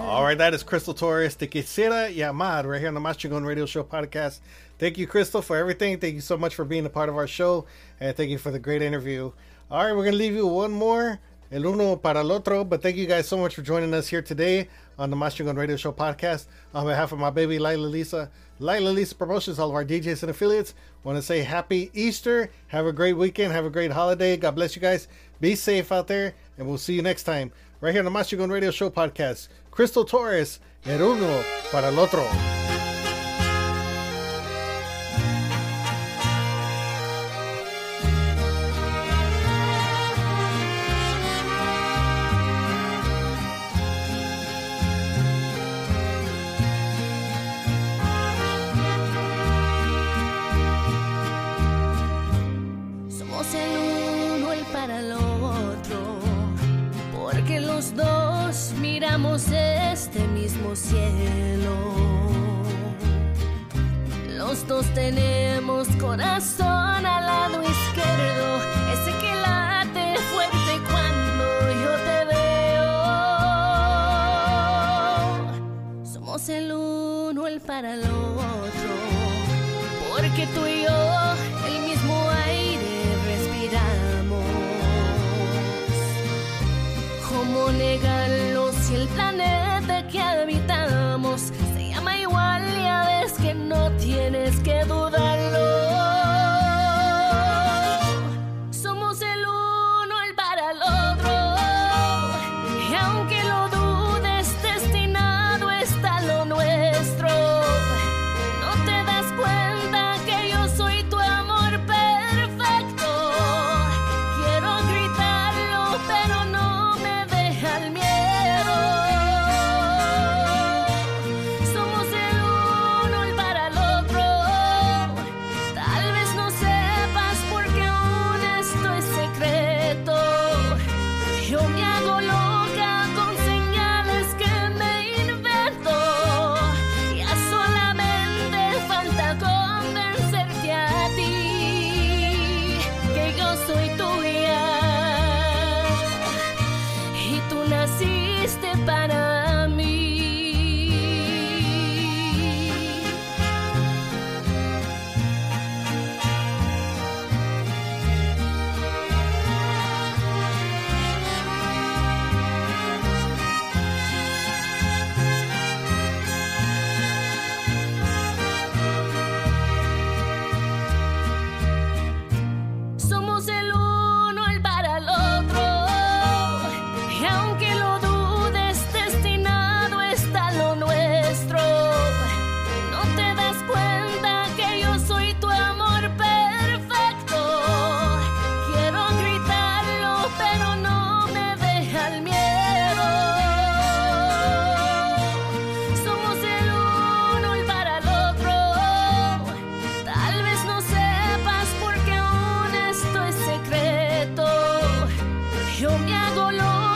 All 0.00 0.24
right, 0.24 0.38
that 0.38 0.54
is 0.54 0.62
Crystal 0.62 0.94
Torres. 0.94 1.34
Te 1.36 1.46
quisiera 1.46 2.10
llamar 2.10 2.64
right 2.66 2.80
here 2.80 2.88
on 2.88 2.94
the 2.94 3.00
Mas 3.00 3.18
Chingon 3.18 3.44
Radio 3.44 3.66
Show 3.66 3.84
podcast. 3.84 4.40
Thank 4.78 4.96
you, 4.96 5.06
Crystal, 5.06 5.42
for 5.42 5.58
everything. 5.58 5.98
Thank 5.98 6.14
you 6.14 6.22
so 6.22 6.38
much 6.38 6.54
for 6.54 6.64
being 6.64 6.86
a 6.86 6.90
part 6.90 7.10
of 7.10 7.16
our 7.16 7.26
show, 7.26 7.66
and 8.00 8.16
thank 8.16 8.30
you 8.30 8.38
for 8.38 8.50
the 8.50 8.58
great 8.58 8.80
interview. 8.80 9.30
All 9.70 9.84
right, 9.84 9.94
we're 9.94 10.04
gonna 10.04 10.16
leave 10.16 10.34
you 10.34 10.46
one 10.46 10.72
more, 10.72 11.20
el 11.52 11.66
uno 11.66 11.96
para 11.96 12.20
el 12.20 12.32
otro. 12.32 12.64
But 12.64 12.80
thank 12.80 12.96
you 12.96 13.06
guys 13.06 13.28
so 13.28 13.36
much 13.36 13.54
for 13.54 13.60
joining 13.60 13.92
us 13.92 14.08
here 14.08 14.22
today 14.22 14.68
on 14.98 15.10
the 15.10 15.16
Mas 15.16 15.34
Chingon 15.36 15.58
Radio 15.58 15.76
Show 15.76 15.92
podcast. 15.92 16.46
On 16.74 16.86
behalf 16.86 17.12
of 17.12 17.18
my 17.18 17.28
baby 17.28 17.58
Lila 17.58 17.86
Lisa, 17.86 18.30
Lila 18.60 18.90
Lisa 18.90 19.14
Promotions, 19.14 19.58
all 19.58 19.70
of 19.70 19.74
our 19.74 19.84
DJs 19.84 20.22
and 20.22 20.30
affiliates, 20.30 20.74
want 21.02 21.16
to 21.16 21.22
say 21.22 21.40
Happy 21.40 21.90
Easter. 21.94 22.50
Have 22.68 22.84
a 22.86 22.92
great 22.92 23.14
weekend. 23.14 23.52
Have 23.52 23.64
a 23.64 23.70
great 23.70 23.90
holiday. 23.90 24.36
God 24.36 24.54
bless 24.54 24.76
you 24.76 24.82
guys. 24.82 25.08
Be 25.40 25.54
safe 25.54 25.90
out 25.90 26.06
there, 26.06 26.34
and 26.58 26.68
we'll 26.68 26.76
see 26.76 26.92
you 26.92 27.00
next 27.00 27.22
time 27.24 27.52
right 27.80 27.92
here 27.92 28.00
on 28.00 28.04
the 28.04 28.10
Mas 28.10 28.30
Chingon 28.30 28.52
Radio 28.52 28.70
Show 28.70 28.90
podcast. 28.90 29.48
Crystal 29.70 30.04
Torres, 30.04 30.60
el 30.84 31.00
uno 31.00 31.42
para 31.72 31.88
el 31.88 31.98
otro. 31.98 32.69
Yo 205.90 205.98
me 205.98 206.89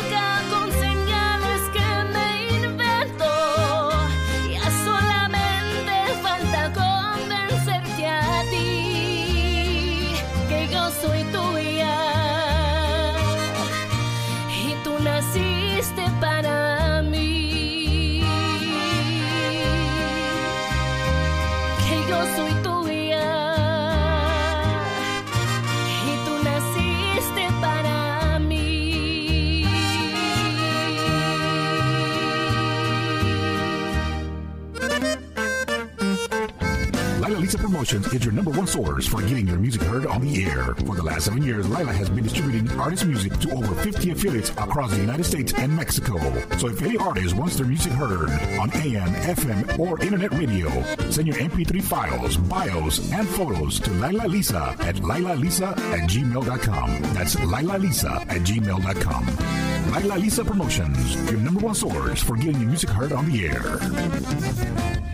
Promotions 37.85 38.14
is 38.14 38.24
your 38.24 38.32
number 38.32 38.51
one 38.51 38.66
source 38.66 39.07
for 39.07 39.20
getting 39.20 39.47
your 39.47 39.59
music 39.59 39.82
heard 39.82 40.07
on 40.07 40.22
the 40.22 40.43
air. 40.43 40.74
For 40.87 40.97
the 40.97 41.03
last 41.03 41.26
seven 41.26 41.43
years, 41.43 41.68
Lila 41.68 41.93
has 41.93 42.09
been 42.09 42.24
distributing 42.24 42.70
artist 42.80 43.05
music 43.05 43.39
to 43.41 43.51
over 43.53 43.74
50 43.74 44.11
affiliates 44.11 44.49
across 44.49 44.91
the 44.91 45.01
United 45.01 45.24
States 45.24 45.53
and 45.53 45.76
Mexico. 45.76 46.16
So 46.57 46.68
if 46.68 46.80
any 46.80 46.97
artist 46.97 47.37
wants 47.37 47.57
their 47.57 47.66
music 47.66 47.93
heard 47.93 48.30
on 48.59 48.70
AM, 48.72 49.12
FM, 49.37 49.78
or 49.78 50.01
internet 50.01 50.32
radio, 50.32 50.70
send 51.11 51.26
your 51.26 51.37
MP3 51.37 51.82
files, 51.82 52.39
bios, 52.39 53.12
and 53.12 53.28
photos 53.28 53.78
to 53.80 53.91
Lila 53.91 54.28
Lisa 54.28 54.74
at 54.80 54.95
lilalisa 54.97 55.76
at 55.93 56.09
gmail.com. 56.09 57.03
That's 57.12 57.39
Lila 57.39 57.76
Lisa 57.76 58.12
at 58.30 58.41
gmail.com. 58.49 59.93
Lila 59.93 60.18
Lisa 60.20 60.43
Promotions, 60.43 61.16
your 61.30 61.41
number 61.41 61.61
one 61.61 61.74
source 61.74 62.22
for 62.22 62.35
getting 62.37 62.61
your 62.61 62.68
music 62.70 62.89
heard 62.89 63.12
on 63.12 63.30
the 63.30 63.47
air. 63.47 65.13